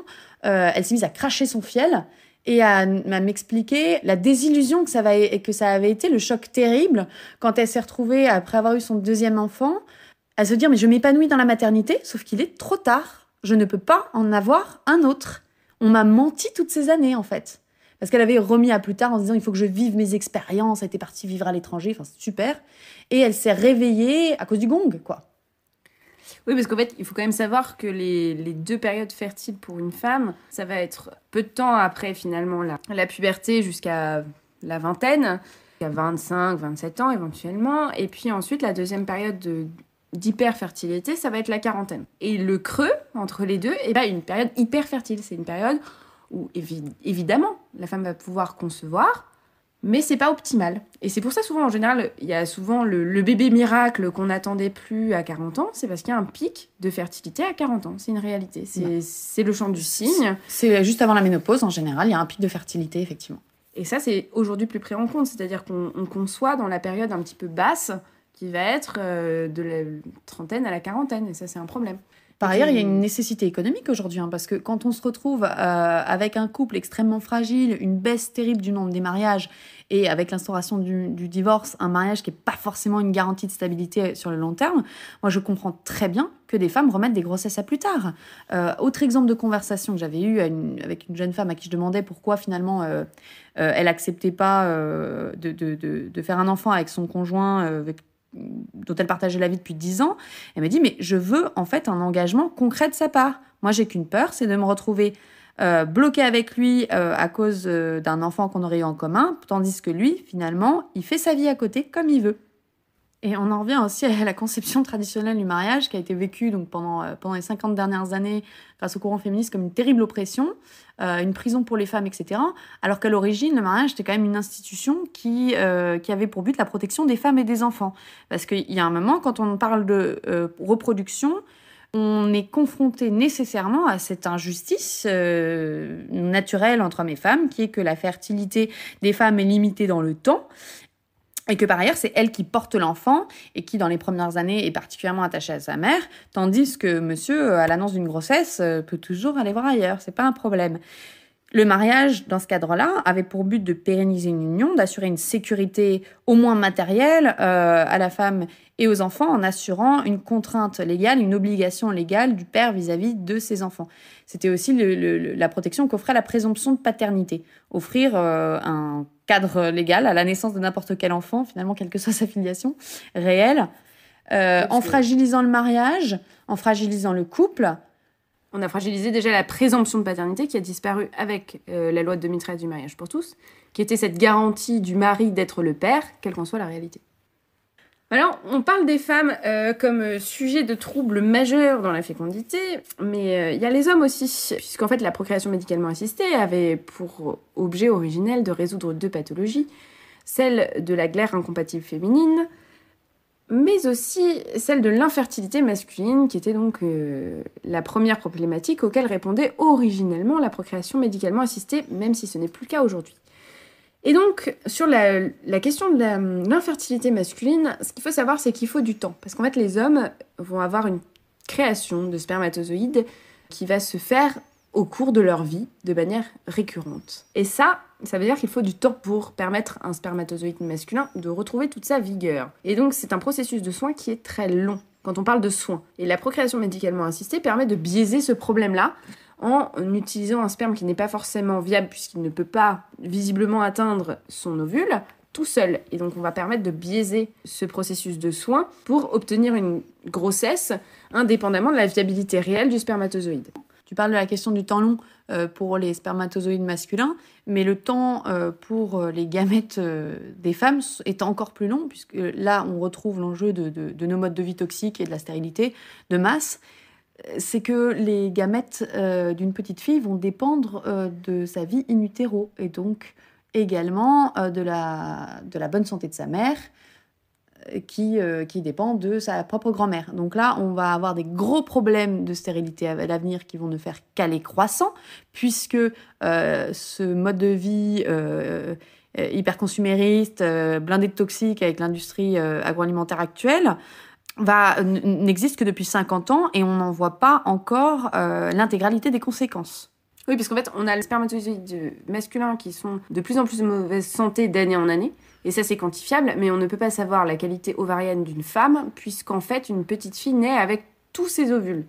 euh, 0.46 0.72
elle 0.74 0.84
s'est 0.84 0.96
mise 0.96 1.04
à 1.04 1.10
cracher 1.10 1.46
son 1.46 1.62
fiel 1.62 2.06
et 2.48 2.64
à, 2.64 2.88
m'expliquer 2.88 4.00
la 4.02 4.16
désillusion 4.16 4.84
que 4.84 4.90
ça, 4.90 5.04
va, 5.04 5.12
que 5.38 5.52
ça 5.52 5.70
avait 5.70 5.92
été, 5.92 6.10
le 6.10 6.18
choc 6.18 6.52
terrible 6.52 7.08
quand 7.40 7.60
elle 7.60 7.68
s'est 7.68 7.80
retrouvée 7.80 8.28
après 8.28 8.58
avoir 8.58 8.74
eu 8.74 8.82
son 8.82 8.96
deuxième 8.96 9.38
enfant 9.38 9.76
à 10.42 10.46
se 10.46 10.56
dire 10.56 10.70
mais 10.70 10.78
je 10.78 10.88
m'épanouis 10.88 11.28
dans 11.28 11.38
la 11.38 11.46
maternité, 11.46 12.00
sauf 12.04 12.24
qu'il 12.24 12.42
est 12.42 12.58
trop 12.58 12.78
tard. 12.78 13.28
Je 13.44 13.56
ne 13.56 13.66
peux 13.66 13.78
pas 13.78 14.10
en 14.14 14.34
avoir 14.34 14.82
un 14.88 15.04
autre. 15.04 15.44
On 15.80 15.90
m'a 15.90 16.04
menti 16.04 16.48
toutes 16.56 16.72
ces 16.72 16.90
années 16.90 17.16
en 17.16 17.24
fait. 17.24 17.62
Parce 18.00 18.10
qu'elle 18.10 18.22
avait 18.22 18.40
remis 18.40 18.72
à 18.72 18.80
plus 18.80 18.96
tard 18.96 19.14
en 19.14 19.18
se 19.18 19.22
disant 19.22 19.34
il 19.36 19.42
faut 19.42 19.52
que 19.52 19.58
je 19.58 19.66
vive 19.66 19.96
mes 19.96 20.16
expériences, 20.16 20.82
elle 20.82 20.88
était 20.88 20.98
partie 20.98 21.28
vivre 21.28 21.48
à 21.48 21.52
l'étranger, 21.52 21.92
enfin 21.92 22.10
super. 22.18 22.60
Et 23.12 23.20
elle 23.20 23.36
s'est 23.36 23.54
réveillée 23.54 24.40
à 24.42 24.46
cause 24.48 24.58
du 24.58 24.68
gong, 24.68 24.90
quoi. 25.04 25.28
Oui, 26.48 26.56
parce 26.56 26.66
qu'en 26.66 26.78
fait, 26.78 26.96
il 26.98 27.06
faut 27.06 27.14
quand 27.14 27.22
même 27.22 27.32
savoir 27.32 27.78
que 27.78 27.86
les, 27.86 28.34
les, 28.34 28.54
deux 28.54 28.80
périodes 28.80 29.12
fertiles 29.12 29.58
pour 29.58 29.78
une 29.78 29.92
femme, 29.92 30.34
ça 30.50 30.66
va 30.66 30.76
être 30.78 31.12
peu 31.30 31.44
de 31.44 31.48
temps 31.48 31.76
après 31.76 32.16
finalement 32.16 32.64
la, 32.64 32.80
la 32.90 33.06
puberté 33.06 33.62
jusqu'à 33.62 34.24
la 34.64 34.80
vingtaine, 34.80 35.40
à 35.82 35.90
25, 35.90 36.56
27 36.56 37.02
ans 37.02 37.12
éventuellement. 37.12 37.92
Et 37.92 38.08
puis 38.08 38.32
ensuite, 38.32 38.62
la 38.62 38.74
deuxième 38.74 39.06
période 39.06 39.38
de, 39.38 39.68
d'hyperfertilité, 40.14 41.16
ça 41.16 41.30
va 41.30 41.40
être 41.40 41.48
la 41.48 41.60
quarantaine. 41.60 42.06
Et 42.20 42.38
le 42.38 42.58
creux 42.58 42.92
entre 43.16 43.46
les 43.46 43.58
deux, 43.58 43.74
et 43.74 43.90
eh 43.90 43.94
ben, 43.94 44.04
une 44.04 44.22
période 44.22 44.50
hyper 44.58 44.86
fertile. 44.86 45.20
C'est 45.24 45.36
une 45.36 45.46
période 45.46 45.80
où 46.32 46.50
évidemment 47.04 47.58
la 47.78 47.88
femme 47.88 48.04
va 48.04 48.14
pouvoir 48.14 48.56
concevoir, 48.56 49.32
mais 49.84 50.02
c'est 50.02 50.18
pas 50.18 50.32
optimal. 50.32 50.82
Et 51.02 51.10
c'est 51.10 51.22
pour 51.22 51.34
ça 51.34 51.42
souvent 51.42 51.66
en 51.66 51.70
général, 51.70 52.12
il 52.20 52.28
y 52.28 52.34
a 52.34 52.46
souvent 52.46 52.84
le, 52.84 53.22
bébé 53.22 53.50
miracle 53.50 54.12
qu'on 54.12 54.26
n'attendait 54.26 54.70
plus 54.70 55.14
à 55.14 55.24
40 55.24 55.60
ans, 55.60 55.70
c'est 55.74 55.88
parce 55.88 56.02
qu'il 56.02 56.14
y 56.14 56.16
a 56.16 56.20
un 56.20 56.24
pic 56.24 56.70
de 56.80 56.90
fertilité 56.90 57.44
à 57.44 57.54
40 57.54 57.86
ans. 57.86 57.96
C'est 57.98 58.12
une 58.12 58.20
réalité. 58.20 58.66
C'est 58.66 59.44
le 59.44 59.54
champ 59.54 59.70
du 59.70 59.82
signe. 59.82 60.38
C'est 60.48 60.84
juste 60.84 61.02
avant 61.02 61.14
la 61.14 61.22
ménopause 61.22 61.64
en 61.64 61.70
général, 61.70 62.08
il 62.08 62.12
y 62.12 62.16
a 62.16 62.20
un 62.20 62.26
pic 62.26 62.40
de 62.40 62.48
fertilité 62.48 63.02
effectivement. 63.02 63.42
Et 63.74 63.86
ça, 63.86 64.00
c'est 64.00 64.30
aujourd'hui 64.34 64.68
plus 64.68 64.82
pris 64.82 64.96
en 64.96 65.08
compte, 65.08 65.28
c'est-à-dire 65.28 65.64
qu'on 65.64 66.06
conçoit 66.06 66.58
dans 66.58 66.68
la 66.68 66.80
période 66.80 67.14
un 67.14 67.20
petit 67.20 67.36
peu 67.36 67.48
basse 67.48 67.94
qui 68.42 68.48
va 68.48 68.60
être 68.60 68.96
euh, 68.98 69.48
de 69.48 69.62
la 69.62 69.84
trentaine 70.26 70.66
à 70.66 70.72
la 70.72 70.80
quarantaine. 70.80 71.28
Et 71.28 71.36
ça, 71.36 71.46
c'est 71.46 71.60
un 71.60 71.68
problème. 71.68 71.98
Par 72.40 72.50
ailleurs, 72.50 72.70
il 72.70 72.74
y 72.74 72.80
a 72.80 72.82
une 72.82 73.00
nécessité 73.00 73.46
économique 73.46 73.88
aujourd'hui, 73.88 74.20
hein, 74.20 74.30
parce 74.32 74.48
que 74.48 74.56
quand 74.56 74.84
on 74.84 74.92
se 74.92 75.04
retrouve 75.04 75.44
euh, 75.44 75.48
avec 75.48 76.38
un 76.38 76.48
couple 76.48 76.76
extrêmement 76.76 77.20
fragile, 77.20 77.78
une 77.80 78.00
baisse 78.00 78.34
terrible 78.34 78.60
du 78.60 78.72
nombre 78.72 78.90
des 78.90 79.00
mariages, 79.00 79.48
et 79.92 80.10
avec 80.10 80.32
l'instauration 80.32 80.80
du, 80.80 81.28
divorce, 81.28 81.78
un 81.80 81.90
mariage 81.90 82.24
qui 82.24 82.32
n'est 82.32 82.36
pas 82.36 82.54
forcément 82.54 83.00
une 83.00 83.12
garantie 83.12 83.46
de 83.46 83.52
stabilité 83.52 84.16
sur 84.16 84.32
le 84.32 84.38
long 84.38 84.56
terme, 84.56 84.84
moi 85.22 85.30
je 85.30 85.40
comprends 85.40 85.80
très 85.84 86.10
bien 86.10 86.32
que 86.48 86.58
des 86.58 86.70
femmes 86.70 86.90
remettent 86.90 87.14
des 87.14 87.22
grossesses 87.22 87.60
à 87.60 87.64
plus 87.64 87.78
tard. 87.78 88.14
Euh, 88.54 88.74
autre 88.80 89.04
exemple 89.04 89.28
de 89.28 89.36
conversation 89.36 89.94
que 89.94 90.00
j'avais 90.00 90.22
eu 90.22 90.40
avec 90.40 91.10
une 91.10 91.16
jeune 91.16 91.34
femme 91.34 91.52
à 91.52 91.56
qui 91.56 91.66
je 91.66 91.70
demandais 91.70 92.02
pourquoi 92.02 92.38
finalement 92.38 92.84
elle 93.54 93.88
acceptait 93.88 94.32
pas 94.32 94.66
de, 94.66 95.52
de, 95.52 95.76
de, 95.76 96.22
faire 96.24 96.40
un 96.40 96.48
enfant 96.48 96.72
avec 96.72 96.90
son 96.90 97.06
conjoint, 97.06 97.66
avec 97.66 97.98
dont 98.34 98.96
elle 98.96 99.08
partageait 99.08 99.40
la 99.40 99.48
vie 99.48 99.58
depuis 99.58 99.74
10 99.74 100.02
ans, 100.02 100.18
elle 100.56 100.64
m'a 100.64 100.70
dit 100.70 100.80
mais 100.80 100.96
je 101.00 101.18
veux 101.18 101.50
en 101.56 101.66
fait 101.66 101.90
un 101.90 102.02
engagement 102.02 102.50
concret 102.50 102.90
de 102.90 102.94
sa 102.94 103.10
part. 103.10 103.42
Moi 103.62 103.72
j'ai 103.72 103.86
qu'une 103.86 104.08
peur, 104.08 104.34
c'est 104.34 104.48
de 104.48 104.56
me 104.56 104.64
retrouver 104.64 105.14
euh, 105.60 105.86
bloquée 105.86 106.22
avec 106.22 106.56
lui 106.56 106.88
euh, 106.92 107.14
à 107.16 107.28
cause 107.28 107.64
euh, 107.68 108.00
d'un 108.00 108.22
enfant 108.22 108.50
qu'on 108.50 108.64
aurait 108.64 108.80
eu 108.80 108.84
en 108.84 108.94
commun, 108.94 109.38
tandis 109.48 109.82
que 109.82 109.92
lui 109.92 110.24
finalement 110.28 110.90
il 110.96 111.04
fait 111.04 111.18
sa 111.18 111.34
vie 111.34 111.48
à 111.48 111.56
côté 111.56 111.84
comme 111.84 112.10
il 112.10 112.22
veut. 112.22 112.38
Et 113.24 113.38
on 113.38 113.52
en 113.52 113.60
revient 113.60 113.80
aussi 113.84 114.06
à 114.06 114.26
la 114.26 114.34
conception 114.34 114.82
traditionnelle 114.82 115.38
du 115.38 115.46
mariage 115.46 115.90
qui 115.90 115.98
a 115.98 116.00
été 116.00 116.16
vécue 116.16 116.50
donc 116.50 116.70
pendant, 116.70 117.04
euh, 117.04 117.14
pendant 117.20 117.36
les 117.36 117.42
50 117.42 117.76
dernières 117.76 118.14
années 118.14 118.44
grâce 118.80 118.98
au 118.98 119.00
courant 119.00 119.20
féministe 119.20 119.52
comme 119.52 119.62
une 119.62 119.72
terrible 119.72 120.02
oppression, 120.02 120.56
euh, 121.02 121.20
une 121.20 121.34
prison 121.34 121.64
pour 121.64 121.78
les 121.78 121.86
femmes, 121.86 122.08
etc. 122.08 122.42
Alors 122.82 123.00
qu'à 123.00 123.10
l'origine, 123.10 123.56
le 123.56 123.62
mariage 123.62 123.92
était 123.92 124.04
quand 124.04 124.14
même 124.14 124.26
une 124.26 124.36
institution 124.36 125.04
qui, 125.14 125.54
euh, 125.56 126.00
qui 126.00 126.12
avait 126.12 126.26
pour 126.26 126.42
but 126.42 126.58
la 126.58 126.66
protection 126.66 127.06
des 127.06 127.16
femmes 127.16 127.38
et 127.38 127.44
des 127.44 127.62
enfants. 127.62 127.94
Parce 128.30 128.48
qu'il 128.48 128.72
y 128.72 128.80
a 128.80 128.86
un 128.86 128.90
moment, 128.90 129.20
quand 129.20 129.40
on 129.40 129.56
parle 129.58 129.86
de 129.86 130.20
reproduction, 130.60 131.36
on 131.94 132.34
est 132.34 132.50
confronté 132.50 133.12
nécessairement 133.12 133.86
à 133.86 134.00
cette 134.00 134.26
injustice 134.26 135.06
naturelle 135.06 136.82
entre 136.82 137.02
hommes 137.02 137.10
et 137.10 137.16
femmes, 137.16 137.50
qui 137.50 137.64
est 137.64 137.68
que 137.68 137.82
la 137.82 137.96
fertilité 137.96 138.72
des 139.02 139.14
femmes 139.14 139.40
est 139.40 139.44
limitée 139.44 139.88
dans 139.88 140.02
le 140.02 140.16
temps 140.16 140.48
et 141.50 141.58
que 141.58 141.66
par 141.66 141.80
ailleurs, 141.80 141.98
c'est 141.98 142.12
elle 142.16 142.32
qui 142.32 142.44
porte 142.44 142.76
l'enfant 142.76 143.28
et 143.56 143.64
qui, 143.64 143.78
dans 143.78 143.88
les 143.88 143.98
premières 143.98 144.38
années, 144.38 144.66
est 144.66 144.72
particulièrement 144.72 145.24
attachée 145.24 145.54
à 145.54 145.60
sa 145.60 145.78
mère, 145.78 146.02
tandis 146.34 146.78
que 146.78 147.00
monsieur, 147.00 147.56
à 147.56 147.68
l'annonce 147.68 147.94
d'une 147.94 148.08
grossesse, 148.08 148.60
euh, 148.62 148.82
peut 148.82 148.98
toujours 148.98 149.38
aller 149.38 149.54
voir 149.54 149.66
ailleurs, 149.66 150.02
c'est 150.02 150.16
pas 150.16 150.24
un 150.24 150.34
problème. 150.34 150.80
Le 151.54 151.66
mariage, 151.66 152.28
dans 152.28 152.40
ce 152.40 152.48
cadre-là, 152.48 153.02
avait 153.04 153.24
pour 153.24 153.44
but 153.44 153.62
de 153.62 153.74
pérenniser 153.74 154.30
une 154.30 154.42
union, 154.42 154.74
d'assurer 154.74 155.08
une 155.08 155.18
sécurité 155.18 156.02
au 156.26 156.36
moins 156.36 156.56
matérielle 156.56 157.36
euh, 157.40 157.84
à 157.86 157.98
la 157.98 158.10
femme 158.10 158.46
et 158.78 158.88
aux 158.88 159.02
enfants 159.02 159.30
en 159.30 159.44
assurant 159.44 160.04
une 160.04 160.20
contrainte 160.20 160.80
légale, 160.80 161.20
une 161.20 161.36
obligation 161.36 161.92
légale 161.92 162.38
du 162.38 162.46
père 162.46 162.72
vis-à-vis 162.72 163.16
de 163.16 163.38
ses 163.38 163.64
enfants. 163.64 163.90
C'était 164.26 164.50
aussi 164.50 164.74
la 164.74 165.50
protection 165.50 165.90
qu'offrait 165.90 166.14
la 166.14 166.22
présomption 166.22 166.72
de 166.72 166.80
paternité, 166.80 167.44
offrir 167.70 168.14
euh, 168.16 168.58
un 168.64 169.06
cadre 169.28 169.70
légal 169.72 170.08
à 170.08 170.14
la 170.14 170.24
naissance 170.24 170.54
de 170.54 170.60
n'importe 170.60 170.98
quel 170.98 171.12
enfant, 171.12 171.44
finalement, 171.44 171.74
quelle 171.74 171.90
que 171.90 172.00
soit 172.00 172.14
sa 172.14 172.28
filiation 172.28 172.76
réelle, 173.14 173.68
euh, 174.32 174.66
en 174.70 174.80
fragilisant 174.80 175.42
le 175.42 175.50
mariage, 175.50 176.18
en 176.48 176.56
fragilisant 176.56 177.12
le 177.12 177.26
couple, 177.26 177.76
on 178.54 178.62
a 178.62 178.70
fragilisé 178.70 179.12
déjà 179.12 179.32
la 179.32 179.44
présomption 179.44 180.00
de 180.00 180.04
paternité 180.04 180.48
qui 180.48 180.58
a 180.58 180.60
disparu 180.60 181.10
avec 181.18 181.62
euh, 181.70 181.92
la 181.92 182.04
loi 182.04 182.16
de 182.16 182.22
2013 182.22 182.60
du 182.60 182.68
mariage 182.68 182.98
pour 182.98 183.08
tous, 183.08 183.36
qui 183.74 183.82
était 183.82 183.98
cette 183.98 184.18
garantie 184.18 184.82
du 184.82 184.96
mari 184.96 185.32
d'être 185.32 185.64
le 185.64 185.74
père, 185.74 186.04
quelle 186.22 186.34
qu'en 186.34 186.46
soit 186.46 186.60
la 186.60 186.66
réalité. 186.66 187.02
Alors, 188.10 188.38
on 188.46 188.62
parle 188.62 188.86
des 188.86 188.98
femmes 188.98 189.34
euh, 189.46 189.74
comme 189.74 190.20
sujet 190.20 190.64
de 190.64 190.74
troubles 190.74 191.22
majeurs 191.22 191.82
dans 191.82 191.94
la 191.94 192.02
fécondité, 192.02 192.58
mais 193.00 193.40
euh, 193.40 193.52
il 193.52 193.62
y 193.62 193.66
a 193.66 193.70
les 193.70 193.88
hommes 193.88 194.02
aussi, 194.02 194.54
puisqu'en 194.58 194.90
fait 194.90 195.02
la 195.02 195.12
procréation 195.12 195.50
médicalement 195.50 195.88
assistée 195.88 196.36
avait 196.36 196.76
pour 196.76 197.40
objet 197.56 197.88
originel 197.88 198.44
de 198.44 198.52
résoudre 198.52 198.92
deux 198.92 199.08
pathologies, 199.08 199.68
celle 200.26 200.84
de 200.84 200.94
la 200.94 201.08
glaire 201.08 201.36
incompatible 201.36 201.84
féminine, 201.84 202.50
mais 203.52 203.86
aussi 203.86 204.42
celle 204.56 204.82
de 204.82 204.90
l'infertilité 204.90 205.62
masculine, 205.62 206.30
qui 206.30 206.38
était 206.38 206.54
donc 206.54 206.78
euh, 206.82 207.44
la 207.66 207.82
première 207.82 208.18
problématique 208.18 208.84
auquel 208.84 209.06
répondait 209.06 209.54
originellement 209.58 210.40
la 210.40 210.50
procréation 210.50 210.98
médicalement 210.98 211.42
assistée, 211.42 211.84
même 211.92 212.14
si 212.14 212.28
ce 212.28 212.38
n'est 212.38 212.48
plus 212.48 212.66
le 212.66 212.70
cas 212.70 212.82
aujourd'hui. 212.82 213.14
Et 214.04 214.14
donc, 214.14 214.56
sur 214.66 214.88
la, 214.88 215.30
question 215.60 215.94
de 215.94 216.50
l'infertilité 216.50 217.12
masculine, 217.12 217.78
ce 217.82 217.94
qu'il 217.94 218.02
faut 218.02 218.12
savoir, 218.12 218.40
c'est 218.40 218.52
qu'il 218.54 218.68
faut 218.68 218.82
du 218.82 218.96
temps. 218.96 219.16
Parce 219.22 219.36
qu'en 219.36 219.44
fait, 219.44 219.56
les 219.56 219.78
hommes 219.78 220.10
vont 220.40 220.60
avoir 220.60 220.88
une 220.88 221.00
création 221.48 222.08
de 222.08 222.18
spermatozoïdes 222.18 223.06
qui 223.50 223.66
va 223.66 223.80
se 223.80 223.98
faire 223.98 224.40
au 224.74 224.86
cours 224.86 225.12
de 225.12 225.22
leur 225.22 225.44
vie 225.44 225.68
de 225.84 225.94
manière 225.94 226.24
récurrente. 226.48 227.26
Et 227.36 227.44
ça, 227.44 227.82
ça 228.04 228.18
veut 228.18 228.26
dire 228.26 228.36
qu'il 228.36 228.50
faut 228.50 228.62
du 228.62 228.74
temps 228.74 228.92
pour 228.94 229.32
permettre 229.32 229.80
à 229.82 229.90
un 229.90 229.94
spermatozoïde 229.94 230.62
masculin 230.62 231.10
de 231.16 231.30
retrouver 231.30 231.70
toute 231.70 231.86
sa 231.86 232.00
vigueur. 232.00 232.50
Et 232.64 232.76
donc 232.76 232.94
c'est 232.94 233.14
un 233.14 233.20
processus 233.20 233.62
de 233.62 233.72
soins 233.72 233.94
qui 233.94 234.12
est 234.12 234.24
très 234.24 234.48
long 234.48 234.80
quand 235.04 235.18
on 235.18 235.24
parle 235.24 235.42
de 235.42 235.50
soins. 235.50 235.82
Et 235.98 236.06
la 236.06 236.18
procréation 236.18 236.60
médicalement 236.60 237.06
assistée 237.06 237.40
permet 237.40 237.66
de 237.66 237.76
biaiser 237.76 238.22
ce 238.22 238.32
problème-là 238.34 238.94
en 239.40 239.72
utilisant 239.94 240.42
un 240.42 240.50
sperme 240.50 240.76
qui 240.76 240.86
n'est 240.86 240.94
pas 240.94 241.08
forcément 241.08 241.60
viable 241.60 241.90
puisqu'il 241.90 242.22
ne 242.22 242.30
peut 242.30 242.46
pas 242.46 242.84
visiblement 243.00 243.62
atteindre 243.62 244.18
son 244.30 244.60
ovule 244.60 245.02
tout 245.34 245.46
seul. 245.46 245.80
Et 245.92 245.98
donc 245.98 246.14
on 246.18 246.22
va 246.22 246.32
permettre 246.32 246.64
de 246.64 246.72
biaiser 246.72 247.30
ce 247.46 247.66
processus 247.66 248.20
de 248.20 248.32
soins 248.32 248.68
pour 248.86 249.14
obtenir 249.14 249.56
une 249.56 249.82
grossesse 250.08 250.74
indépendamment 251.14 251.72
de 251.72 251.78
la 251.78 251.88
viabilité 251.88 252.40
réelle 252.40 252.70
du 252.70 252.80
spermatozoïde. 252.80 253.48
Tu 253.92 253.96
parles 253.96 254.12
de 254.12 254.16
la 254.16 254.26
question 254.26 254.52
du 254.52 254.64
temps 254.64 254.80
long 254.80 254.96
euh, 255.30 255.50
pour 255.50 255.78
les 255.78 255.94
spermatozoïdes 255.94 256.62
masculins, 256.62 257.18
mais 257.46 257.66
le 257.66 257.76
temps 257.76 258.26
euh, 258.26 258.50
pour 258.50 258.98
euh, 258.98 259.12
les 259.12 259.28
gamètes 259.28 259.82
des 260.38 260.54
femmes 260.54 260.80
est 261.04 261.22
encore 261.22 261.52
plus 261.52 261.68
long, 261.68 261.90
puisque 261.90 262.14
là, 262.14 262.66
on 262.70 262.80
retrouve 262.80 263.20
l'enjeu 263.20 263.52
de, 263.52 264.06
nos 264.06 264.18
modes 264.18 264.34
de 264.34 264.44
vie 264.44 264.56
toxiques 264.56 265.02
et 265.02 265.04
de 265.04 265.10
la 265.10 265.20
stérilité 265.20 265.76
de 266.10 266.16
masse. 266.16 266.62
C'est 267.38 267.60
que 267.60 267.92
les 267.92 268.32
gamètes 268.32 268.90
d'une 269.36 269.52
petite 269.52 269.82
fille 269.82 270.00
vont 270.00 270.16
dépendre 270.16 270.84
de 271.26 271.46
sa 271.46 271.66
vie 271.66 271.86
in 271.90 272.00
utero 272.00 272.50
et 272.58 272.70
donc 272.70 273.14
également 273.54 274.34
de, 274.38 274.62
la, 274.62 275.42
de 275.44 275.60
la 275.60 275.68
bonne 275.68 275.86
santé 275.86 276.08
de 276.08 276.14
sa 276.14 276.28
mère, 276.28 276.58
qui, 277.88 278.20
euh, 278.20 278.46
qui 278.46 278.62
dépend 278.62 278.94
de 278.94 279.20
sa 279.20 279.44
propre 279.44 279.72
grand-mère. 279.72 280.14
Donc 280.14 280.36
là, 280.36 280.58
on 280.60 280.74
va 280.74 280.94
avoir 280.94 281.16
des 281.16 281.24
gros 281.24 281.62
problèmes 281.62 282.26
de 282.26 282.34
stérilité 282.34 282.88
à 282.88 282.96
l'avenir 282.96 283.46
qui 283.46 283.58
vont 283.58 283.68
ne 283.68 283.78
faire 283.78 283.98
qu'aller 284.16 284.42
croissant, 284.42 284.94
puisque 285.34 285.76
euh, 285.76 286.74
ce 286.74 287.04
mode 287.04 287.38
de 287.38 287.48
vie 287.48 288.04
euh, 288.08 288.76
hyper 289.18 289.58
consumériste, 289.58 290.44
blindé 290.82 291.08
de 291.08 291.14
toxiques 291.14 291.62
avec 291.62 291.80
l'industrie 291.80 292.38
agroalimentaire 292.38 293.20
actuelle, 293.20 293.76
n'existe 294.38 295.60
que 295.60 295.66
depuis 295.66 295.84
50 295.84 296.32
ans 296.32 296.50
et 296.54 296.64
on 296.64 296.78
n'en 296.78 296.92
voit 296.92 297.20
pas 297.20 297.42
encore 297.44 298.10
l'intégralité 298.14 299.12
des 299.12 299.20
conséquences. 299.20 299.92
Oui, 300.30 300.38
parce 300.38 300.48
qu'en 300.48 300.56
fait, 300.56 300.72
on 300.76 300.88
a 300.88 300.96
les 300.96 301.02
spermatozoïdes 301.02 301.94
masculins 302.08 302.56
qui 302.56 302.72
sont 302.72 303.02
de 303.10 303.20
plus 303.20 303.38
en 303.38 303.44
plus 303.44 303.60
de 303.60 303.66
mauvaise 303.66 304.08
santé 304.08 304.48
d'année 304.48 304.78
en 304.78 304.88
année. 304.88 305.12
Et 305.44 305.52
ça, 305.52 305.64
c'est 305.64 305.78
quantifiable, 305.78 306.36
mais 306.38 306.52
on 306.52 306.58
ne 306.58 306.68
peut 306.68 306.78
pas 306.78 306.90
savoir 306.90 307.26
la 307.26 307.36
qualité 307.36 307.74
ovarienne 307.78 308.24
d'une 308.24 308.44
femme, 308.44 308.92
puisqu'en 308.96 309.42
fait, 309.42 309.70
une 309.70 309.86
petite 309.86 310.16
fille 310.16 310.34
naît 310.34 310.50
avec 310.50 310.84
tous 311.14 311.28
ses 311.28 311.52
ovules. 311.52 311.86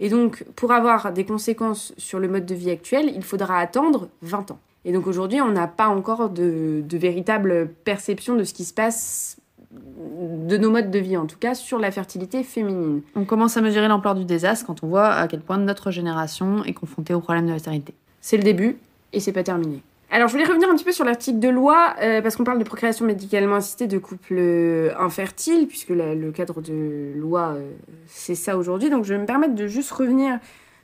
Et 0.00 0.08
donc, 0.08 0.44
pour 0.56 0.72
avoir 0.72 1.12
des 1.12 1.24
conséquences 1.24 1.94
sur 1.96 2.18
le 2.18 2.28
mode 2.28 2.44
de 2.44 2.54
vie 2.54 2.70
actuel, 2.70 3.12
il 3.14 3.22
faudra 3.22 3.58
attendre 3.58 4.08
20 4.22 4.50
ans. 4.50 4.58
Et 4.84 4.92
donc 4.92 5.06
aujourd'hui, 5.06 5.40
on 5.40 5.52
n'a 5.52 5.68
pas 5.68 5.86
encore 5.86 6.28
de, 6.28 6.82
de, 6.84 6.98
véritable 6.98 7.68
perception 7.84 8.34
de 8.34 8.42
ce 8.42 8.52
qui 8.52 8.64
se 8.64 8.74
passe 8.74 9.36
de 9.70 10.56
nos 10.56 10.70
modes 10.70 10.90
de 10.90 10.98
vie, 10.98 11.16
en 11.16 11.26
tout 11.26 11.38
cas 11.38 11.54
sur 11.54 11.78
la 11.78 11.90
fertilité 11.90 12.42
féminine. 12.42 13.02
On 13.14 13.24
commence 13.24 13.56
à 13.56 13.60
mesurer 13.60 13.88
l'ampleur 13.88 14.14
du 14.14 14.24
désastre 14.24 14.66
quand 14.66 14.82
on 14.82 14.88
voit 14.88 15.08
à 15.08 15.28
quel 15.28 15.40
point 15.40 15.56
notre 15.56 15.90
génération 15.90 16.64
est 16.64 16.74
confrontée 16.74 17.14
au 17.14 17.20
problème 17.20 17.46
de 17.46 17.52
la 17.52 17.58
stérilité. 17.58 17.94
C'est 18.20 18.36
le 18.36 18.42
début 18.42 18.76
et 19.12 19.20
c'est 19.20 19.32
pas 19.32 19.44
terminé. 19.44 19.82
Alors, 20.14 20.28
je 20.28 20.34
voulais 20.34 20.44
revenir 20.44 20.68
un 20.68 20.74
petit 20.74 20.84
peu 20.84 20.92
sur 20.92 21.06
l'article 21.06 21.38
de 21.38 21.48
loi, 21.48 21.94
euh, 22.02 22.20
parce 22.20 22.36
qu'on 22.36 22.44
parle 22.44 22.58
de 22.58 22.64
procréation 22.64 23.06
médicalement 23.06 23.54
assistée 23.54 23.86
de 23.86 23.96
couples 23.96 24.36
euh, 24.36 24.90
infertiles, 24.98 25.66
puisque 25.66 25.88
le 25.88 26.30
cadre 26.32 26.60
de 26.60 27.14
loi, 27.16 27.54
euh, 27.56 27.70
c'est 28.08 28.34
ça 28.34 28.58
aujourd'hui. 28.58 28.90
Donc, 28.90 29.04
je 29.04 29.14
vais 29.14 29.18
me 29.18 29.24
permettre 29.24 29.54
de 29.54 29.66
juste 29.66 29.90
revenir 29.90 30.38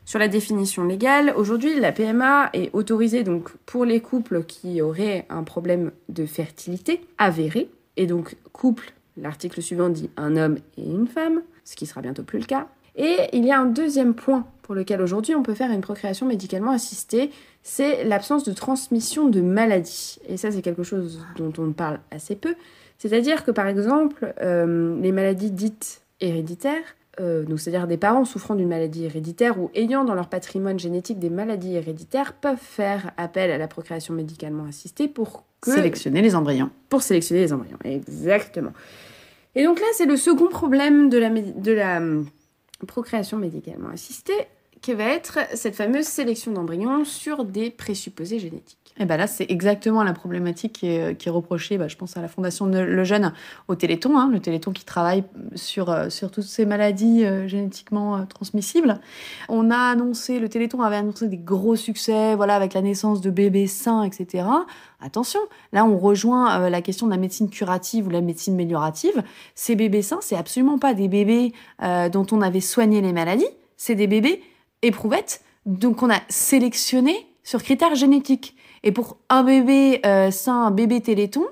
sur 0.06 0.18
la 0.18 0.28
définition 0.28 0.84
légale. 0.84 1.34
Aujourd'hui, 1.36 1.78
la 1.78 1.92
PMA 1.92 2.48
est 2.54 2.70
autorisée 2.72 3.22
donc, 3.22 3.50
pour 3.66 3.84
les 3.84 4.00
couples 4.00 4.44
qui 4.44 4.80
auraient 4.80 5.26
un 5.28 5.44
problème 5.44 5.90
de 6.08 6.24
fertilité 6.24 7.02
avéré. 7.18 7.68
Et 7.98 8.06
donc, 8.06 8.34
couple, 8.54 8.94
l'article 9.18 9.60
suivant 9.60 9.90
dit 9.90 10.08
un 10.16 10.38
homme 10.38 10.56
et 10.78 10.86
une 10.86 11.06
femme, 11.06 11.42
ce 11.64 11.76
qui 11.76 11.84
sera 11.84 12.00
bientôt 12.00 12.22
plus 12.22 12.38
le 12.38 12.46
cas. 12.46 12.66
Et 12.98 13.16
il 13.32 13.44
y 13.44 13.52
a 13.52 13.58
un 13.58 13.66
deuxième 13.66 14.12
point 14.12 14.44
pour 14.62 14.74
lequel 14.74 15.00
aujourd'hui 15.00 15.34
on 15.34 15.42
peut 15.42 15.54
faire 15.54 15.70
une 15.70 15.80
procréation 15.80 16.26
médicalement 16.26 16.72
assistée, 16.72 17.30
c'est 17.62 18.04
l'absence 18.04 18.44
de 18.44 18.52
transmission 18.52 19.28
de 19.28 19.40
maladies. 19.40 20.18
Et 20.28 20.36
ça, 20.36 20.50
c'est 20.50 20.60
quelque 20.62 20.82
chose 20.82 21.24
dont 21.36 21.52
on 21.58 21.72
parle 21.72 22.00
assez 22.10 22.34
peu. 22.34 22.54
C'est-à-dire 22.98 23.44
que, 23.44 23.50
par 23.50 23.66
exemple, 23.66 24.34
euh, 24.42 25.00
les 25.00 25.12
maladies 25.12 25.52
dites 25.52 26.02
héréditaires, 26.20 26.96
euh, 27.20 27.44
c'est-à-dire 27.56 27.86
des 27.86 27.96
parents 27.96 28.24
souffrant 28.24 28.56
d'une 28.56 28.68
maladie 28.68 29.04
héréditaire 29.04 29.58
ou 29.58 29.70
ayant 29.74 30.04
dans 30.04 30.14
leur 30.14 30.28
patrimoine 30.28 30.78
génétique 30.78 31.18
des 31.18 31.30
maladies 31.30 31.76
héréditaires, 31.76 32.32
peuvent 32.32 32.58
faire 32.60 33.12
appel 33.16 33.50
à 33.50 33.58
la 33.58 33.68
procréation 33.68 34.12
médicalement 34.12 34.64
assistée 34.64 35.08
pour 35.08 35.44
sélectionner 35.64 36.20
les 36.20 36.34
embryons. 36.34 36.70
Pour 36.88 37.02
sélectionner 37.02 37.42
les 37.42 37.52
embryons, 37.52 37.78
exactement. 37.84 38.72
Et 39.54 39.64
donc 39.64 39.80
là, 39.80 39.86
c'est 39.94 40.06
le 40.06 40.16
second 40.16 40.48
problème 40.48 41.08
de 41.08 41.18
la, 41.18 41.30
de 41.30 41.72
la 41.72 42.00
procréation 42.86 43.38
médicalement 43.38 43.90
assistée, 43.90 44.46
qui 44.80 44.94
va 44.94 45.04
être 45.04 45.38
cette 45.54 45.74
fameuse 45.74 46.06
sélection 46.06 46.52
d'embryons 46.52 47.04
sur 47.04 47.44
des 47.44 47.70
présupposés 47.70 48.38
génétiques. 48.38 48.87
Et 49.00 49.04
bien 49.04 49.16
là, 49.16 49.26
c'est 49.26 49.46
exactement 49.48 50.02
la 50.02 50.12
problématique 50.12 50.72
qui 50.72 50.86
est, 50.88 51.30
reprochée, 51.30 51.78
bah, 51.78 51.88
je 51.88 51.96
pense 51.96 52.16
à 52.16 52.22
la 52.22 52.28
Fondation 52.28 52.66
Le 52.66 53.04
Jeune, 53.04 53.32
au 53.68 53.74
Téléthon, 53.74 54.18
hein, 54.18 54.28
le 54.32 54.40
Téléthon 54.40 54.72
qui 54.72 54.84
travaille 54.84 55.24
sur, 55.54 55.90
euh, 55.90 56.10
sur 56.10 56.30
toutes 56.30 56.44
ces 56.44 56.66
maladies 56.66 57.24
euh, 57.24 57.46
génétiquement 57.46 58.16
euh, 58.16 58.24
transmissibles. 58.24 59.00
On 59.48 59.70
a 59.70 59.78
annoncé, 59.78 60.40
le 60.40 60.48
Téléthon 60.48 60.82
avait 60.82 60.96
annoncé 60.96 61.28
des 61.28 61.36
gros 61.36 61.76
succès, 61.76 62.34
voilà, 62.34 62.56
avec 62.56 62.74
la 62.74 62.82
naissance 62.82 63.20
de 63.20 63.30
bébés 63.30 63.66
sains, 63.66 64.02
etc. 64.02 64.46
Attention, 65.00 65.40
là 65.72 65.84
on 65.84 65.96
rejoint 65.96 66.68
la 66.68 66.82
question 66.82 67.06
de 67.06 67.12
la 67.12 67.18
médecine 67.18 67.48
curative 67.48 68.08
ou 68.08 68.10
la 68.10 68.20
médecine 68.20 68.54
améliorative. 68.54 69.22
Ces 69.54 69.76
bébés 69.76 70.02
sains, 70.02 70.18
c'est 70.20 70.34
absolument 70.34 70.78
pas 70.78 70.92
des 70.92 71.06
bébés 71.06 71.52
dont 71.80 72.26
on 72.32 72.42
avait 72.42 72.60
soigné 72.60 73.00
les 73.00 73.12
maladies, 73.12 73.46
c'est 73.76 73.94
des 73.94 74.08
bébés 74.08 74.42
éprouvettes, 74.82 75.42
donc 75.66 76.02
on 76.02 76.10
a 76.10 76.18
sélectionné 76.28 77.28
sur 77.44 77.62
critères 77.62 77.94
génétiques. 77.94 78.57
Et 78.82 78.92
pour 78.92 79.18
un 79.28 79.42
bébé 79.42 80.00
euh, 80.06 80.30
sain, 80.30 80.66
un 80.66 80.70
bébé 80.70 81.00
téléthon, 81.00 81.44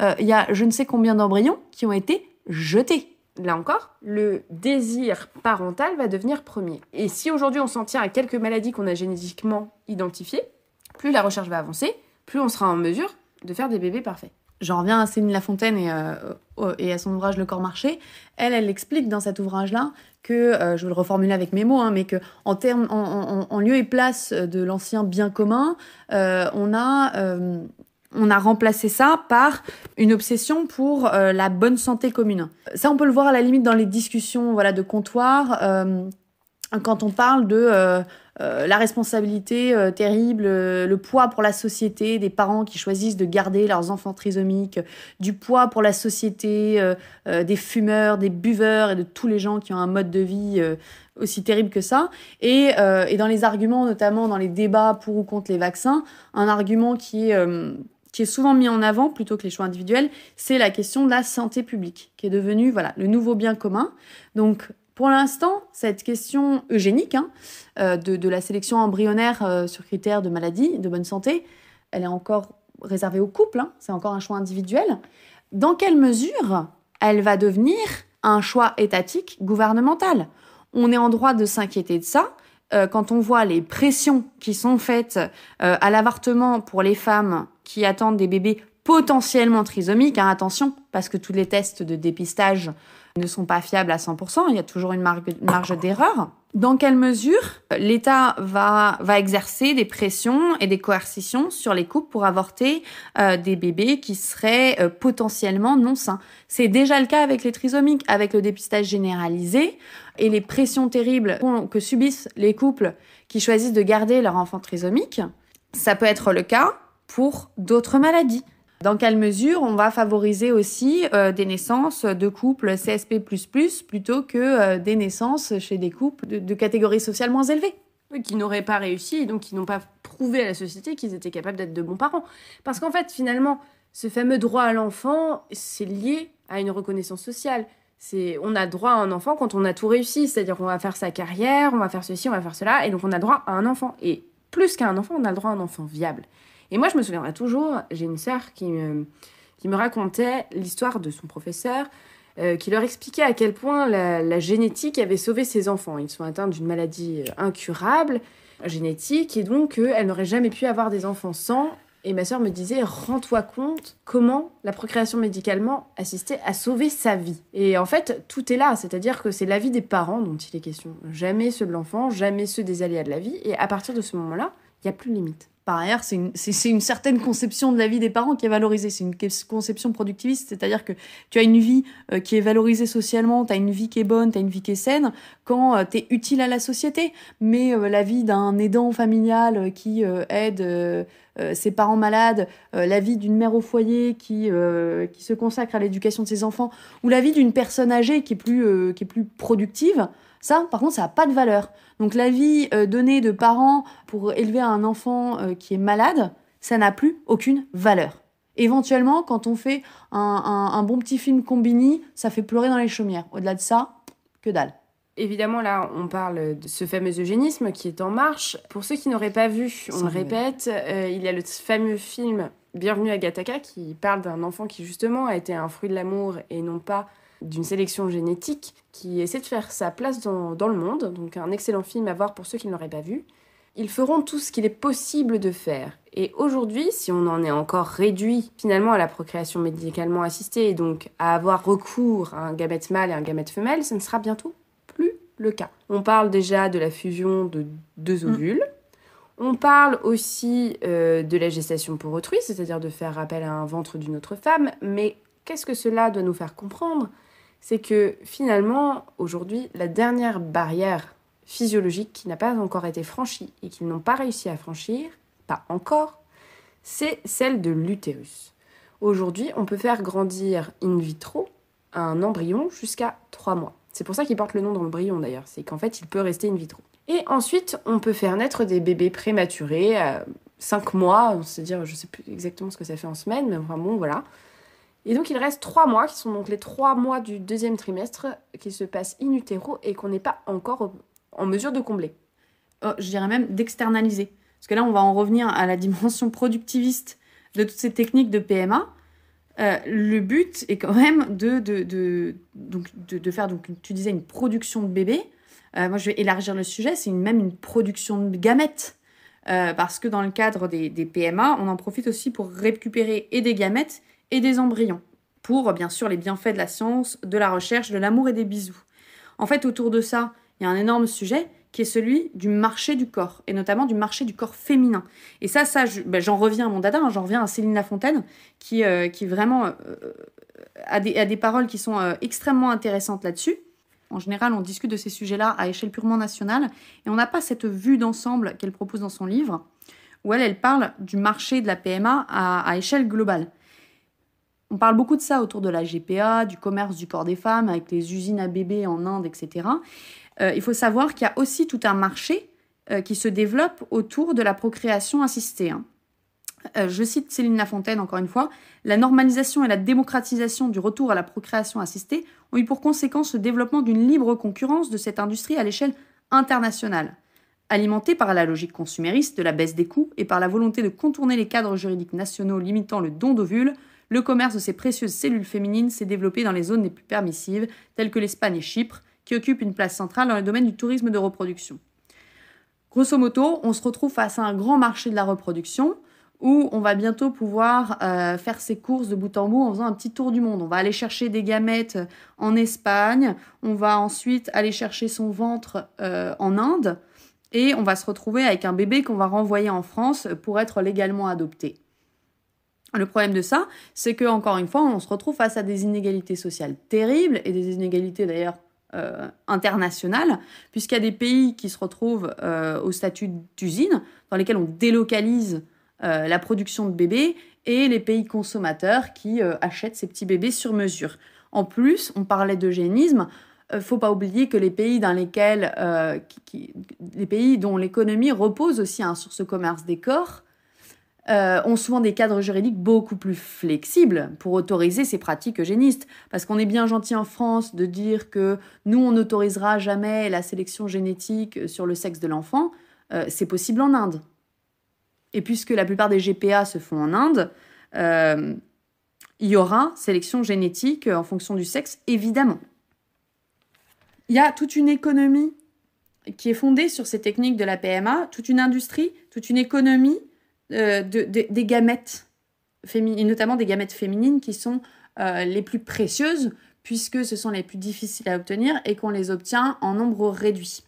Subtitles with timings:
[0.00, 3.16] euh, il y a je ne sais combien d'embryons qui ont été jetés.
[3.42, 6.80] Là encore, le désir parental va devenir premier.
[6.92, 10.42] Et si aujourd'hui on s'en tient à quelques maladies qu'on a génétiquement identifiées,
[10.98, 11.94] plus la recherche va avancer,
[12.26, 13.12] plus on sera en mesure
[13.44, 14.30] de faire des bébés parfaits.
[14.60, 15.90] J'en reviens à Céline Lafontaine et,
[16.78, 17.98] et à son ouvrage Le corps marché.
[18.36, 21.90] Elle, elle explique dans cet ouvrage-là que, je vais le reformuler avec mes mots, hein,
[21.90, 25.76] mais que en, lieu et place de l'ancien bien commun,
[26.10, 27.12] on a
[28.14, 29.62] on a remplacé ça par
[29.96, 32.48] une obsession pour euh, la bonne santé commune.
[32.74, 36.08] Ça, on peut le voir à la limite dans les discussions voilà, de comptoir, euh,
[36.82, 38.02] quand on parle de euh,
[38.38, 43.90] la responsabilité terrible, le poids pour la société des parents qui choisissent de garder leurs
[43.90, 44.80] enfants trisomiques,
[45.20, 46.82] du poids pour la société
[47.26, 50.60] des fumeurs, des buveurs et de tous les gens qui ont un mode de vie
[51.14, 52.10] aussi terrible que ça.
[52.40, 52.72] Et,
[53.08, 56.96] et, dans les arguments, notamment dans les débats pour ou contre les vaccins, un argument
[56.96, 57.36] qui est
[58.14, 61.10] qui est souvent mis en avant plutôt que les choix individuels, c'est la question de
[61.10, 63.90] la santé publique, qui est devenue voilà, le nouveau bien commun.
[64.36, 67.28] Donc, pour l'instant, cette question eugénique hein,
[67.80, 71.44] euh, de, la sélection embryonnaire euh, sur critères de maladie, de bonne santé,
[71.90, 72.46] elle est encore
[72.82, 74.98] réservée au couple, hein, c'est encore un choix individuel.
[75.52, 76.68] Dans quelle mesure
[77.00, 77.76] elle va devenir
[78.22, 80.28] un choix étatique gouvernemental?
[80.72, 82.30] On est en droit de s'inquiéter de ça,
[82.72, 85.18] euh, quand on voit les pressions qui sont faites
[85.58, 90.18] à l'avortement pour les femmes qui attendent des bébés potentiellement trisomiques.
[90.18, 92.70] Hein, attention, parce que tous les tests de dépistage
[93.16, 95.22] ne sont pas fiables à 100%, il y a toujours une marge,
[95.80, 96.30] d'erreur.
[96.52, 97.40] Dans quelle mesure
[97.78, 102.82] l'État va, va exercer des pressions et des coercitions sur les couples pour avorter
[103.20, 107.52] euh, des bébés qui seraient euh, potentiellement non sains C'est déjà le cas avec les
[107.52, 109.78] trisomiques, avec le dépistage généralisé
[110.18, 111.38] et les pressions terribles
[111.70, 112.94] que subissent les couples
[113.28, 115.20] qui choisissent de garder leur enfant trisomique.
[115.72, 116.74] Ça peut être le cas
[117.06, 118.42] pour d'autres maladies.
[118.84, 123.18] Dans quelle mesure on va favoriser aussi euh, des naissances de couples CSP++
[123.88, 127.74] plutôt que euh, des naissances chez des couples de, catégories sociales moins élevées?
[128.22, 131.30] Qui n'auraient pas réussi et donc qui n'ont pas prouvé à la société qu'ils étaient
[131.30, 132.24] capables d'être de bons parents.
[132.62, 133.58] Parce qu'en fait, finalement,
[133.94, 137.64] ce fameux droit à l'enfant, c'est lié à une reconnaissance sociale.
[137.96, 140.78] C'est, on a droit à un enfant quand on a tout réussi, c'est-à-dire qu'on va
[140.78, 143.18] faire sa carrière, on va faire ceci, on va faire cela, et donc on a
[143.18, 143.96] droit à un enfant.
[144.02, 146.24] Et plus qu'à un enfant, on a le droit à un enfant viable.
[146.74, 149.06] Et moi, je me souviendrai toujours, j'ai une sœur qui me,
[149.64, 151.86] racontait l'histoire de son professeur,
[152.40, 155.98] euh, qui leur expliquait à quel point la, génétique avait sauvé ses enfants.
[155.98, 158.20] Ils sont atteints d'une maladie euh, incurable,
[158.64, 161.70] génétique, et donc euh, elle n'aurait jamais pu avoir des enfants sans.
[162.02, 167.14] Et ma sœur me disait, rends-toi compte comment la procréation médicalement assistée a sauvé sa
[167.14, 167.40] vie.
[167.52, 170.56] Et en fait, tout est là, c'est-à-dire que c'est la vie des parents dont il
[170.56, 170.96] est question.
[171.12, 173.38] Jamais ceux de l'enfant, jamais ceux des aléas de la vie.
[173.44, 175.48] Et à partir de ce moment-là, il n'y a plus de limite.
[175.64, 176.16] Par ailleurs, c'est
[176.68, 178.90] une, certaine conception de la vie des parents qui est valorisée.
[178.90, 179.14] C'est une
[179.48, 180.92] conception productiviste, c'est-à-dire que
[181.30, 184.04] tu as une vie euh, qui est valorisée socialement, tu as une vie qui est
[184.04, 185.12] bonne, tu as une vie qui est saine
[185.44, 187.14] quand euh, tu es utile à la société.
[187.40, 191.06] Mais euh, la vie d'un aidant familial qui aide
[191.54, 194.50] ses parents malades, la vie d'une mère au foyer qui,
[195.12, 196.70] qui se consacre à l'éducation de ses enfants,
[197.02, 200.08] ou la vie d'une personne âgée qui est plus, qui est plus productive,
[200.44, 201.70] ça, par contre, ça n'a pas de valeur.
[202.00, 206.32] Donc la vie euh, donnée de parents pour élever un enfant euh, qui est malade,
[206.60, 208.20] ça n'a plus aucune valeur.
[208.56, 213.24] Éventuellement, quand on fait un, bon petit film combini, ça fait pleurer dans les chaumières.
[213.32, 213.96] Au-delà de ça,
[214.42, 214.74] que dalle.
[215.16, 218.56] Évidemment, là, on parle de ce fameux eugénisme qui est en marche.
[218.68, 221.96] Pour ceux qui n'auraient pas vu, on le répète, euh, il y a le fameux
[221.96, 225.94] film Bienvenue à Gataka qui parle d'un enfant qui justement a été un fruit de
[225.94, 227.08] l'amour et non pas
[227.40, 231.50] d'une sélection génétique qui essaie de faire sa place dans, dans, le monde, donc un
[231.50, 233.24] excellent film à voir pour ceux qui ne l'auraient pas vu.
[233.74, 235.98] Ils feront tout ce qu'il est possible de faire.
[236.12, 240.74] Et aujourd'hui, si on en est encore réduit finalement à la procréation médicalement assistée et
[240.74, 244.20] donc à avoir recours à un gamète mâle et un gamète femelle, ce ne sera
[244.20, 244.54] bientôt
[244.86, 245.70] plus le cas.
[245.88, 248.30] On parle déjà de la fusion de deux mm.
[248.32, 248.62] ovules.
[249.38, 253.66] On parle aussi euh, de la gestation pour autrui, c'est-à-dire de faire appel à un
[253.66, 257.08] ventre d'une autre femme, mais qu'est-ce que cela doit nous faire comprendre?
[257.66, 261.14] C'est que finalement, aujourd'hui, la dernière barrière
[261.46, 265.08] physiologique qui n'a pas encore été franchie et qu'ils n'ont pas réussi à franchir,
[265.46, 266.20] pas encore,
[266.82, 268.52] c'est celle de l'utérus.
[269.00, 271.48] Aujourd'hui, on peut faire grandir in vitro
[271.94, 273.72] un embryon jusqu'à 3 mois.
[273.92, 276.50] C'est pour ça qu'il porte le nom d'embryon d'ailleurs, c'est qu'en fait il peut rester
[276.50, 276.82] in vitro.
[277.08, 280.26] Et ensuite, on peut faire naître des bébés prématurés à
[280.58, 283.84] 5 mois, c'est-à-dire, je sais plus exactement ce que ça fait en semaine, mais vraiment,
[283.84, 284.22] bon, voilà.
[285.06, 288.26] Et donc il reste trois mois, qui sont donc les trois mois du deuxième trimestre,
[288.58, 290.94] qui se passent in utero et qu'on n'est pas encore
[291.32, 292.14] en mesure de combler.
[292.84, 294.32] Oh, je dirais même d'externaliser.
[294.58, 297.18] Parce que là, on va en revenir à la dimension productiviste
[297.54, 298.88] de toutes ces techniques de PMA.
[299.60, 304.10] Euh, le but est quand même de, de, de, donc, de, faire, donc, tu disais,
[304.10, 305.22] une production de bébés.
[305.76, 308.98] Euh, moi, je vais élargir le sujet, c'est même une production de gamètes.
[309.50, 313.28] Euh, parce que dans le cadre des, des, PMA, on en profite aussi pour récupérer
[313.30, 315.00] et des gamètes et des embryons,
[315.42, 318.44] pour bien sûr les bienfaits de la science, de la recherche, de l'amour et des
[318.44, 318.82] bisous.
[319.38, 322.48] En fait, autour de ça, il y a un énorme sujet qui est celui du
[322.48, 325.02] marché du corps, et notamment du marché du corps féminin.
[325.40, 328.22] Et ça, ça ben, j'en reviens à mon dada, hein, j'en reviens à Céline Lafontaine,
[328.60, 329.72] qui, euh, qui vraiment euh,
[330.86, 333.56] a, des, a, des, paroles qui sont euh, extrêmement intéressantes là-dessus.
[334.10, 336.70] En général, on discute de ces sujets-là à échelle purement nationale,
[337.06, 339.66] et on n'a pas cette vue d'ensemble qu'elle propose dans son livre,
[340.22, 343.48] où elle, elle parle du marché de la PMA à échelle globale.
[344.70, 347.68] On parle beaucoup de ça autour de la GPA, du commerce du corps des femmes,
[347.68, 349.68] avec les usines à bébés en Inde, etc.
[350.40, 352.50] Euh, il faut savoir qu'il y a aussi tout un marché
[352.90, 355.70] euh, qui se développe autour de la procréation assistée.
[355.70, 355.84] Hein.
[356.76, 358.50] Euh, je cite Céline Lafontaine encore une fois,
[358.84, 363.34] la normalisation et la démocratisation du retour à la procréation assistée ont eu pour conséquence
[363.34, 365.94] le développement d'une libre concurrence de cette industrie à l'échelle
[366.30, 367.16] internationale.
[367.68, 370.88] Alimentée par la logique consumériste de la baisse des coûts et par la volonté de
[370.88, 373.74] contourner les cadres juridiques nationaux limitant le don d'ovules,
[374.14, 377.66] le commerce de ces précieuses cellules féminines s'est développé dans les zones les plus permissives,
[377.96, 381.10] telles que l'Espagne et Chypre, qui occupe une place centrale dans le domaine du tourisme
[381.10, 381.80] de reproduction.
[382.92, 385.96] Grosso modo, on se retrouve face à un grand marché de la reproduction
[386.40, 389.86] où on va bientôt pouvoir euh, faire ses courses de bout en bout en faisant
[389.86, 390.62] un petit tour du monde.
[390.62, 391.98] On va aller chercher des gamètes
[392.38, 397.00] en Espagne, on va ensuite aller chercher son ventre euh, en Inde
[397.50, 400.82] et on va se retrouver avec un bébé qu'on va renvoyer en France pour être
[400.82, 401.83] légalement adopté.
[402.96, 405.82] Le problème de ça, c'est que encore une fois, on se retrouve face à des
[405.82, 408.54] inégalités sociales terribles et des inégalités d'ailleurs
[408.94, 410.38] euh, internationale,
[410.70, 414.68] puisqu'il y a des pays qui se retrouvent euh, au statut d'usine, dans lesquels on
[414.78, 415.64] délocalise
[416.04, 417.34] euh, la production de bébés,
[417.66, 421.16] et les pays consommateurs qui achètent ces petits bébés sur mesure.
[421.50, 423.26] En plus, on parlait d'eugénisme,
[423.80, 425.72] faut pas oublier que les pays dans lesquels,
[426.52, 430.43] les pays dont l'économie repose aussi hein, sur ce commerce des corps,
[431.30, 436.06] euh, ont souvent des cadres juridiques beaucoup plus flexibles pour autoriser ces pratiques eugénistes.
[436.30, 440.42] Parce qu'on est bien gentil en France de dire que nous, on n'autorisera jamais la
[440.42, 442.72] sélection génétique sur le sexe de l'enfant.
[443.12, 444.20] Euh, c'est possible en Inde.
[445.32, 447.50] Et puisque la plupart des GPA se font en Inde,
[447.94, 448.54] euh,
[449.40, 452.58] il y aura sélection génétique en fonction du sexe, évidemment.
[454.28, 455.54] Il y a toute une économie
[456.36, 460.20] qui est fondée sur ces techniques de la PMA, toute une industrie, toute une économie
[460.72, 462.26] euh, des gamètes
[462.86, 464.80] féminines, notamment des gamètes féminines qui sont
[465.20, 469.30] euh, les plus précieuses puisque ce sont les plus difficiles à obtenir et qu'on les
[469.30, 470.82] obtient en nombre réduit.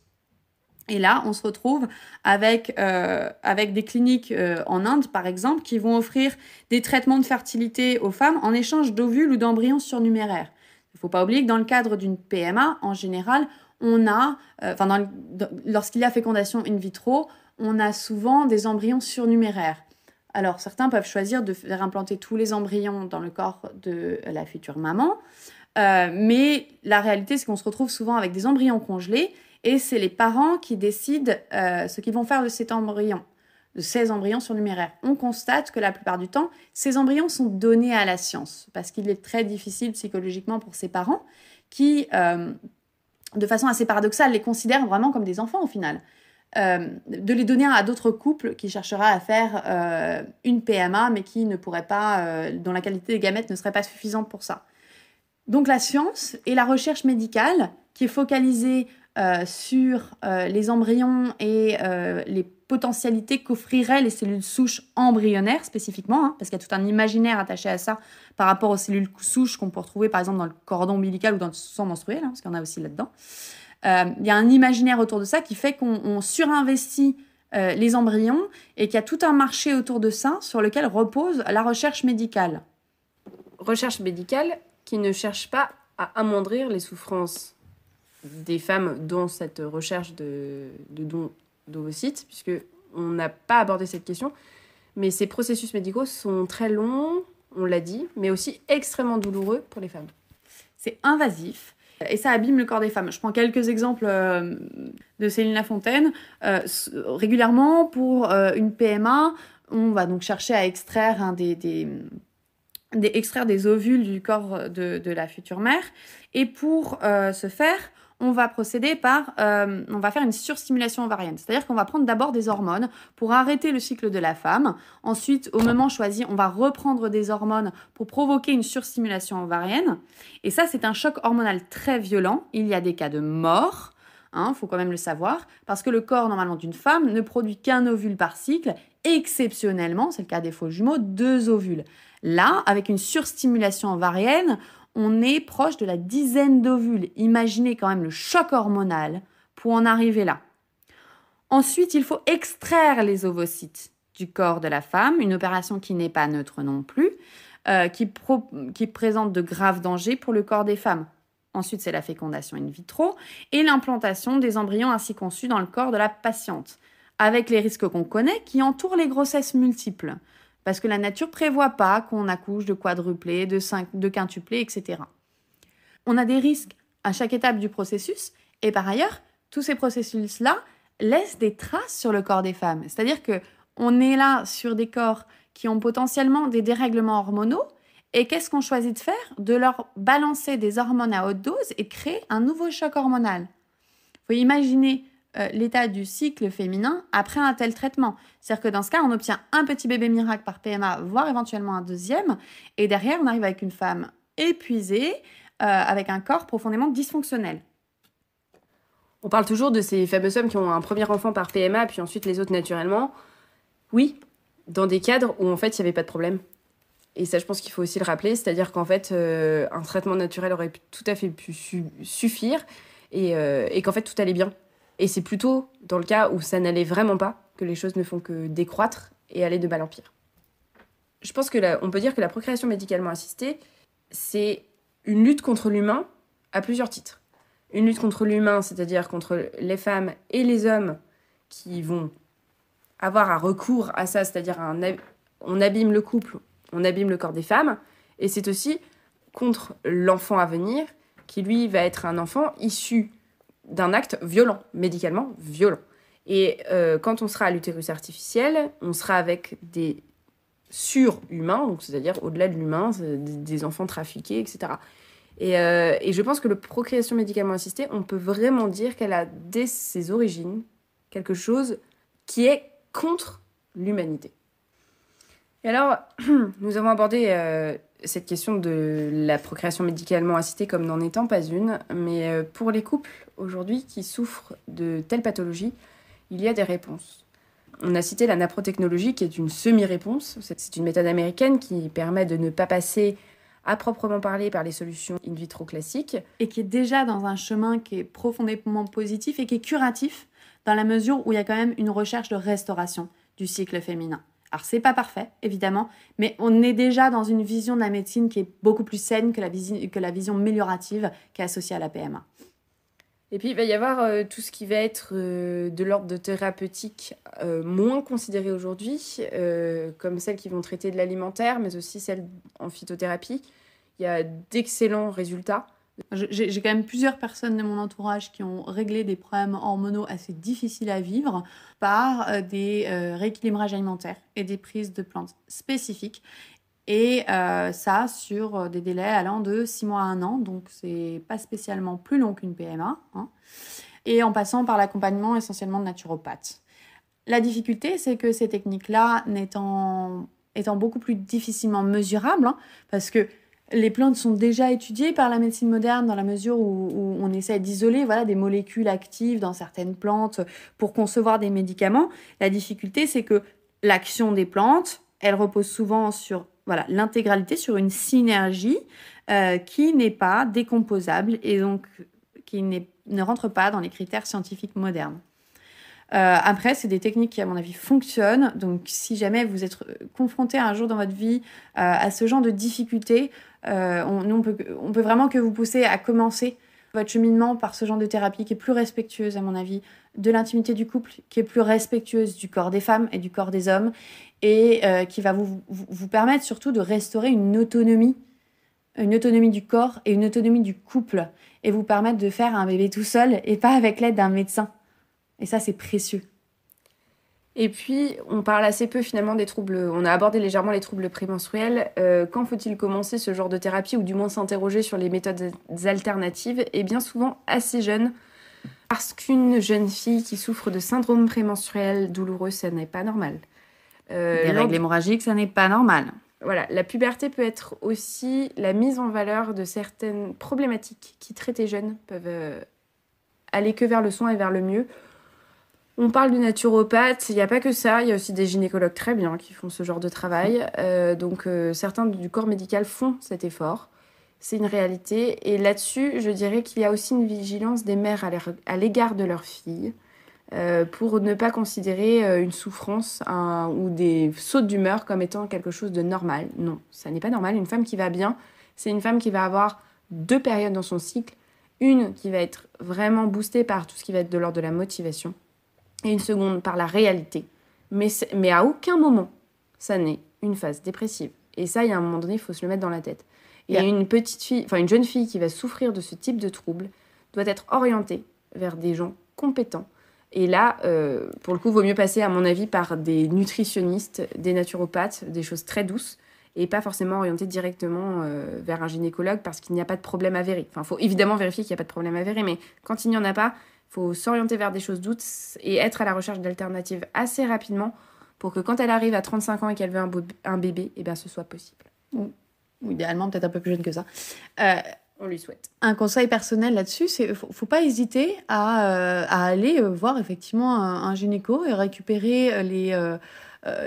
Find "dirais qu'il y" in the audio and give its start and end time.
446.31-446.85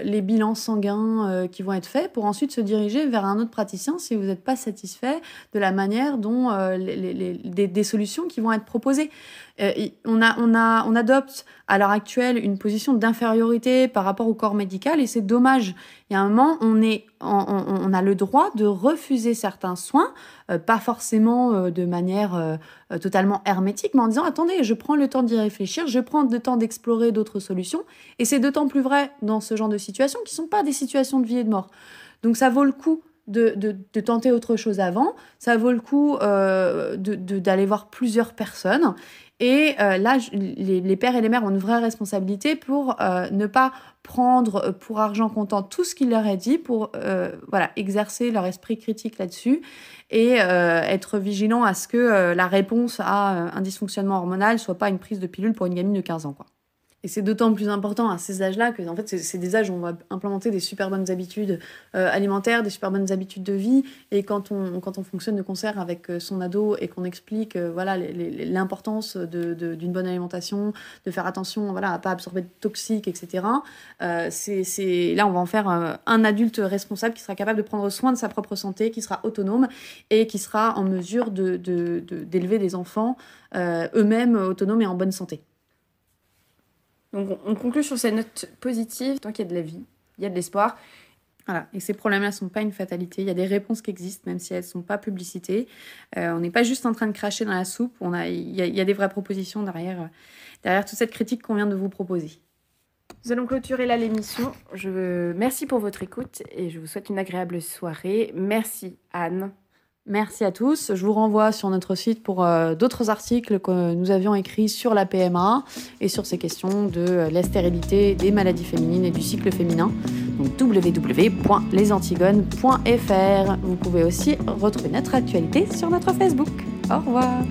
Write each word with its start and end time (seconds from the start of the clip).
les 0.03 0.21
bilans 0.21 0.55
sanguins 0.55 1.47
qui 1.49 1.63
vont 1.63 1.71
être 1.71 1.85
faits 1.85 2.11
pour 2.11 2.25
ensuite 2.25 2.51
se 2.51 2.59
diriger 2.59 3.05
vers 3.05 3.23
un 3.23 3.39
autre 3.39 3.51
praticien 3.51 3.97
si 3.97 4.13
vous 4.13 4.23
n'êtes 4.23 4.43
pas 4.43 4.57
satisfait 4.57 5.21
de 5.53 5.59
la 5.59 5.71
manière 5.71 6.17
dont 6.17 6.49
les, 6.75 7.37
des, 7.47 7.83
solutions 7.85 8.27
qui 8.27 8.41
vont 8.41 8.51
être 8.51 8.65
proposées. 8.65 9.09
On, 10.05 10.21
a, 10.21 10.39
on, 10.39 10.55
a, 10.55 10.85
on 10.87 10.95
adopte 10.95 11.45
à 11.67 11.77
l'heure 11.77 11.89
actuelle 11.89 12.37
une 12.37 12.57
position 12.57 12.93
d'infériorité 12.93 13.87
par 13.87 14.03
rapport 14.03 14.27
au 14.27 14.33
corps 14.33 14.55
médical 14.55 14.99
et 14.99 15.07
c'est 15.07 15.21
dommage. 15.21 15.75
Il 16.09 16.13
y 16.13 16.15
a 16.15 16.21
un 16.21 16.29
moment, 16.29 16.57
on, 16.61 16.81
est, 16.81 17.05
on, 17.21 17.93
a 17.93 18.01
le 18.01 18.15
droit 18.15 18.49
de 18.55 18.65
refuser 18.65 19.33
certains 19.33 19.75
soins, 19.75 20.13
pas 20.65 20.79
forcément 20.79 21.69
de 21.69 21.85
manière 21.85 22.57
totalement 23.01 23.41
hermétique, 23.45 23.93
mais 23.93 24.01
en 24.01 24.07
disant 24.07 24.23
attendez, 24.23 24.63
je 24.63 24.73
prends 24.73 24.95
le 24.95 25.07
temps 25.07 25.23
d'y 25.23 25.37
réfléchir, 25.37 25.87
je 25.87 25.99
prends 25.99 26.23
le 26.23 26.39
temps 26.39 26.57
d'explorer 26.57 27.11
d'autres 27.11 27.39
solutions. 27.39 27.83
Et 28.17 28.25
c'est 28.25 28.39
d'autant 28.39 28.67
plus 28.67 28.81
vrai 28.81 29.11
dans 29.21 29.41
ce 29.41 29.55
genre 29.55 29.69
de 29.69 29.77
situations 29.77 30.19
qui 30.25 30.33
ne 30.33 30.37
sont 30.37 30.47
pas 30.47 30.63
des 30.63 30.73
situations 30.73 31.19
de 31.19 31.27
vie 31.27 31.37
et 31.37 31.43
de 31.43 31.49
mort. 31.49 31.69
Donc 32.23 32.37
ça 32.37 32.49
vaut 32.49 32.63
le 32.63 32.71
coup 32.71 33.03
de, 33.29 33.53
de, 33.55 34.01
tenter 34.01 34.31
autre 34.31 34.55
chose 34.55 34.79
avant, 34.79 35.15
ça 35.37 35.55
vaut 35.55 35.71
le 35.71 35.79
coup 35.79 36.17
euh, 36.17 36.97
d'aller 36.97 37.65
voir 37.65 37.89
plusieurs 37.89 38.33
personnes. 38.33 38.95
Et 39.39 39.75
euh, 39.79 39.97
là, 39.97 40.17
les, 40.33 40.81
les, 40.81 40.95
pères 40.97 41.15
et 41.15 41.21
les 41.21 41.29
mères 41.29 41.43
ont 41.43 41.49
une 41.49 41.57
vraie 41.57 41.79
responsabilité 41.79 42.55
pour 42.55 43.01
euh, 43.01 43.29
ne 43.29 43.47
pas 43.47 43.71
prendre 44.03 44.71
pour 44.71 44.99
argent 44.99 45.29
comptant 45.29 45.63
tout 45.63 45.83
ce 45.83 45.95
qu'il 45.95 46.09
leur 46.09 46.25
est 46.25 46.37
dit, 46.37 46.57
pour 46.57 46.91
voilà, 47.47 47.69
exercer 47.75 48.31
leur 48.31 48.45
esprit 48.45 48.77
critique 48.77 49.17
là-dessus 49.17 49.61
et 50.09 50.35
être 50.37 51.19
vigilant 51.19 51.63
à 51.63 51.73
ce 51.73 51.87
que 51.87 52.33
la 52.33 52.47
réponse 52.47 52.99
à 52.99 53.51
un 53.53 53.61
dysfonctionnement 53.61 54.17
hormonal 54.17 54.57
soit 54.57 54.77
pas 54.77 54.89
une 54.89 54.99
prise 54.99 55.19
de 55.19 55.27
pilule 55.27 55.53
pour 55.53 55.67
une 55.67 55.75
gamine 55.75 55.93
de 55.93 56.01
15 56.01 56.25
ans. 56.25 56.33
Quoi. 56.33 56.45
Et 57.03 57.07
c'est 57.07 57.21
d'autant 57.21 57.53
plus 57.53 57.69
important 57.69 58.09
à 58.09 58.17
ces 58.17 58.41
âges-là 58.41 58.71
que 58.71 58.85
en 58.87 58.95
fait, 58.95 59.07
c'est 59.07 59.37
des 59.37 59.55
âges 59.55 59.69
où 59.69 59.73
on 59.73 59.79
va 59.79 59.93
implémenter 60.09 60.51
des 60.51 60.59
super 60.59 60.89
bonnes 60.89 61.09
habitudes 61.09 61.59
euh, 61.95 62.09
alimentaires, 62.11 62.61
des 62.61 62.69
super 62.69 62.91
bonnes 62.91 63.11
habitudes 63.11 63.43
de 63.43 63.53
vie. 63.53 63.83
Et 64.11 64.23
quand 64.23 64.51
on, 64.51 64.81
quand 64.81 64.97
on 64.97 65.03
fonctionne 65.03 65.37
de 65.37 65.41
concert 65.41 65.79
avec 65.79 66.09
euh, 66.09 66.19
son 66.19 66.41
ado 66.41 66.75
et 66.79 66.89
qu'on 66.89 67.05
explique 67.05 67.55
euh, 67.55 67.71
voilà 67.71 67.97
l'importance 67.97 69.15
d'une 69.15 69.55
de, 69.55 69.87
bonne 69.87 70.07
alimentation, 70.07 70.73
de 71.05 71.11
faire 71.11 71.25
attention 71.25 71.71
voilà, 71.71 71.93
à 71.93 71.99
pas 71.99 72.11
absorber 72.11 72.41
de 72.41 72.49
toxiques, 72.59 73.07
etc., 73.07 73.45
c'est 74.29 75.13
là, 75.15 75.25
on 75.27 75.31
va 75.31 75.39
en 75.39 75.45
faire 75.45 75.67
un 75.67 76.23
adulte 76.25 76.61
responsable 76.63 77.13
qui 77.13 77.21
sera 77.21 77.35
capable 77.35 77.57
de 77.57 77.63
prendre 77.63 77.89
soin 77.89 78.11
de 78.11 78.17
sa 78.17 78.29
propre 78.29 78.55
santé, 78.55 78.91
qui 78.91 79.01
sera 79.01 79.19
autonome 79.23 79.67
et 80.09 80.27
qui 80.27 80.37
sera 80.37 80.77
en 80.77 80.83
mesure 80.83 81.31
d'élever 81.31 82.57
de, 82.57 82.63
des 82.63 82.75
enfants 82.75 83.17
eux-mêmes 83.55 84.35
autonomes 84.35 84.81
et 84.81 84.87
en 84.87 84.95
bonne 84.95 85.11
santé. 85.11 85.41
Donc 87.13 87.39
on, 87.45 87.55
conclut 87.55 87.83
sur 87.83 87.97
cette 87.97 88.13
note 88.13 88.49
positive. 88.59 89.19
Tant 89.19 89.31
qu'il 89.31 89.45
y 89.45 89.47
a 89.47 89.49
de 89.49 89.55
la 89.55 89.61
vie, 89.61 89.83
il 90.17 90.23
y 90.23 90.27
a 90.27 90.29
de 90.29 90.35
l'espoir. 90.35 90.77
Voilà. 91.47 91.67
Et 91.73 91.79
ces 91.79 91.93
problèmes-là 91.93 92.27
ne 92.27 92.33
sont 92.33 92.49
pas 92.49 92.61
une 92.61 92.71
fatalité. 92.71 93.23
Il 93.23 93.27
y 93.27 93.31
a 93.31 93.35
des 93.35 93.47
réponses 93.47 93.81
qui 93.81 93.89
existent, 93.89 94.29
même 94.29 94.37
si 94.37 94.53
elles 94.53 94.63
ne 94.63 94.67
sont 94.67 94.83
pas 94.83 94.99
publicitées. 94.99 95.67
Euh, 96.17 96.31
on 96.33 96.39
n'est 96.39 96.51
pas 96.51 96.63
juste 96.63 96.85
en 96.85 96.93
train 96.93 97.07
de 97.07 97.11
cracher 97.11 97.45
dans 97.45 97.53
la 97.53 97.65
soupe. 97.65 97.95
On 98.01 98.13
a, 98.13 98.27
il, 98.27 98.55
y 98.55 98.61
a, 98.61 98.67
il 98.67 98.75
y 98.75 98.81
a 98.81 98.85
des 98.85 98.93
vraies 98.93 99.09
propositions 99.09 99.63
derrière, 99.63 100.09
derrière 100.63 100.85
toute 100.85 100.97
cette 100.97 101.11
critique 101.11 101.41
qu'on 101.41 101.55
vient 101.55 101.65
de 101.65 101.75
vous 101.75 101.89
proposer. 101.89 102.39
Nous 103.25 103.31
allons 103.31 103.47
clôturer 103.47 103.85
là 103.85 103.97
l'émission. 103.97 104.51
Je 104.73 105.33
merci 105.33 105.65
pour 105.65 105.79
votre 105.79 106.03
écoute 106.03 106.41
et 106.51 106.69
je 106.69 106.79
vous 106.79 106.87
souhaite 106.87 107.09
une 107.09 107.19
agréable 107.19 107.61
soirée. 107.61 108.31
Merci 108.35 108.97
Anne. 109.11 109.51
Merci 110.09 110.43
à 110.43 110.51
tous. 110.51 110.91
Je 110.95 111.05
vous 111.05 111.13
renvoie 111.13 111.51
sur 111.51 111.69
notre 111.69 111.93
site 111.93 112.23
pour 112.23 112.43
euh, 112.43 112.73
d'autres 112.73 113.11
articles 113.11 113.59
que 113.59 113.93
nous 113.93 114.09
avions 114.09 114.33
écrits 114.33 114.67
sur 114.67 114.95
la 114.95 115.05
PMA 115.05 115.63
et 116.01 116.07
sur 116.07 116.25
ces 116.25 116.39
questions 116.39 116.87
de 116.87 116.99
euh, 116.99 117.29
la 117.29 117.43
stérilité, 117.43 118.15
des 118.15 118.31
maladies 118.31 118.65
féminines 118.65 119.05
et 119.05 119.11
du 119.11 119.21
cycle 119.21 119.51
féminin. 119.51 119.91
Donc 120.39 120.59
www.lesantigones.fr. 120.59 123.57
Vous 123.61 123.75
pouvez 123.75 124.03
aussi 124.03 124.35
retrouver 124.47 124.89
notre 124.89 125.13
actualité 125.13 125.67
sur 125.71 125.91
notre 125.91 126.11
Facebook. 126.15 126.49
Au 126.89 126.97
revoir. 126.97 127.43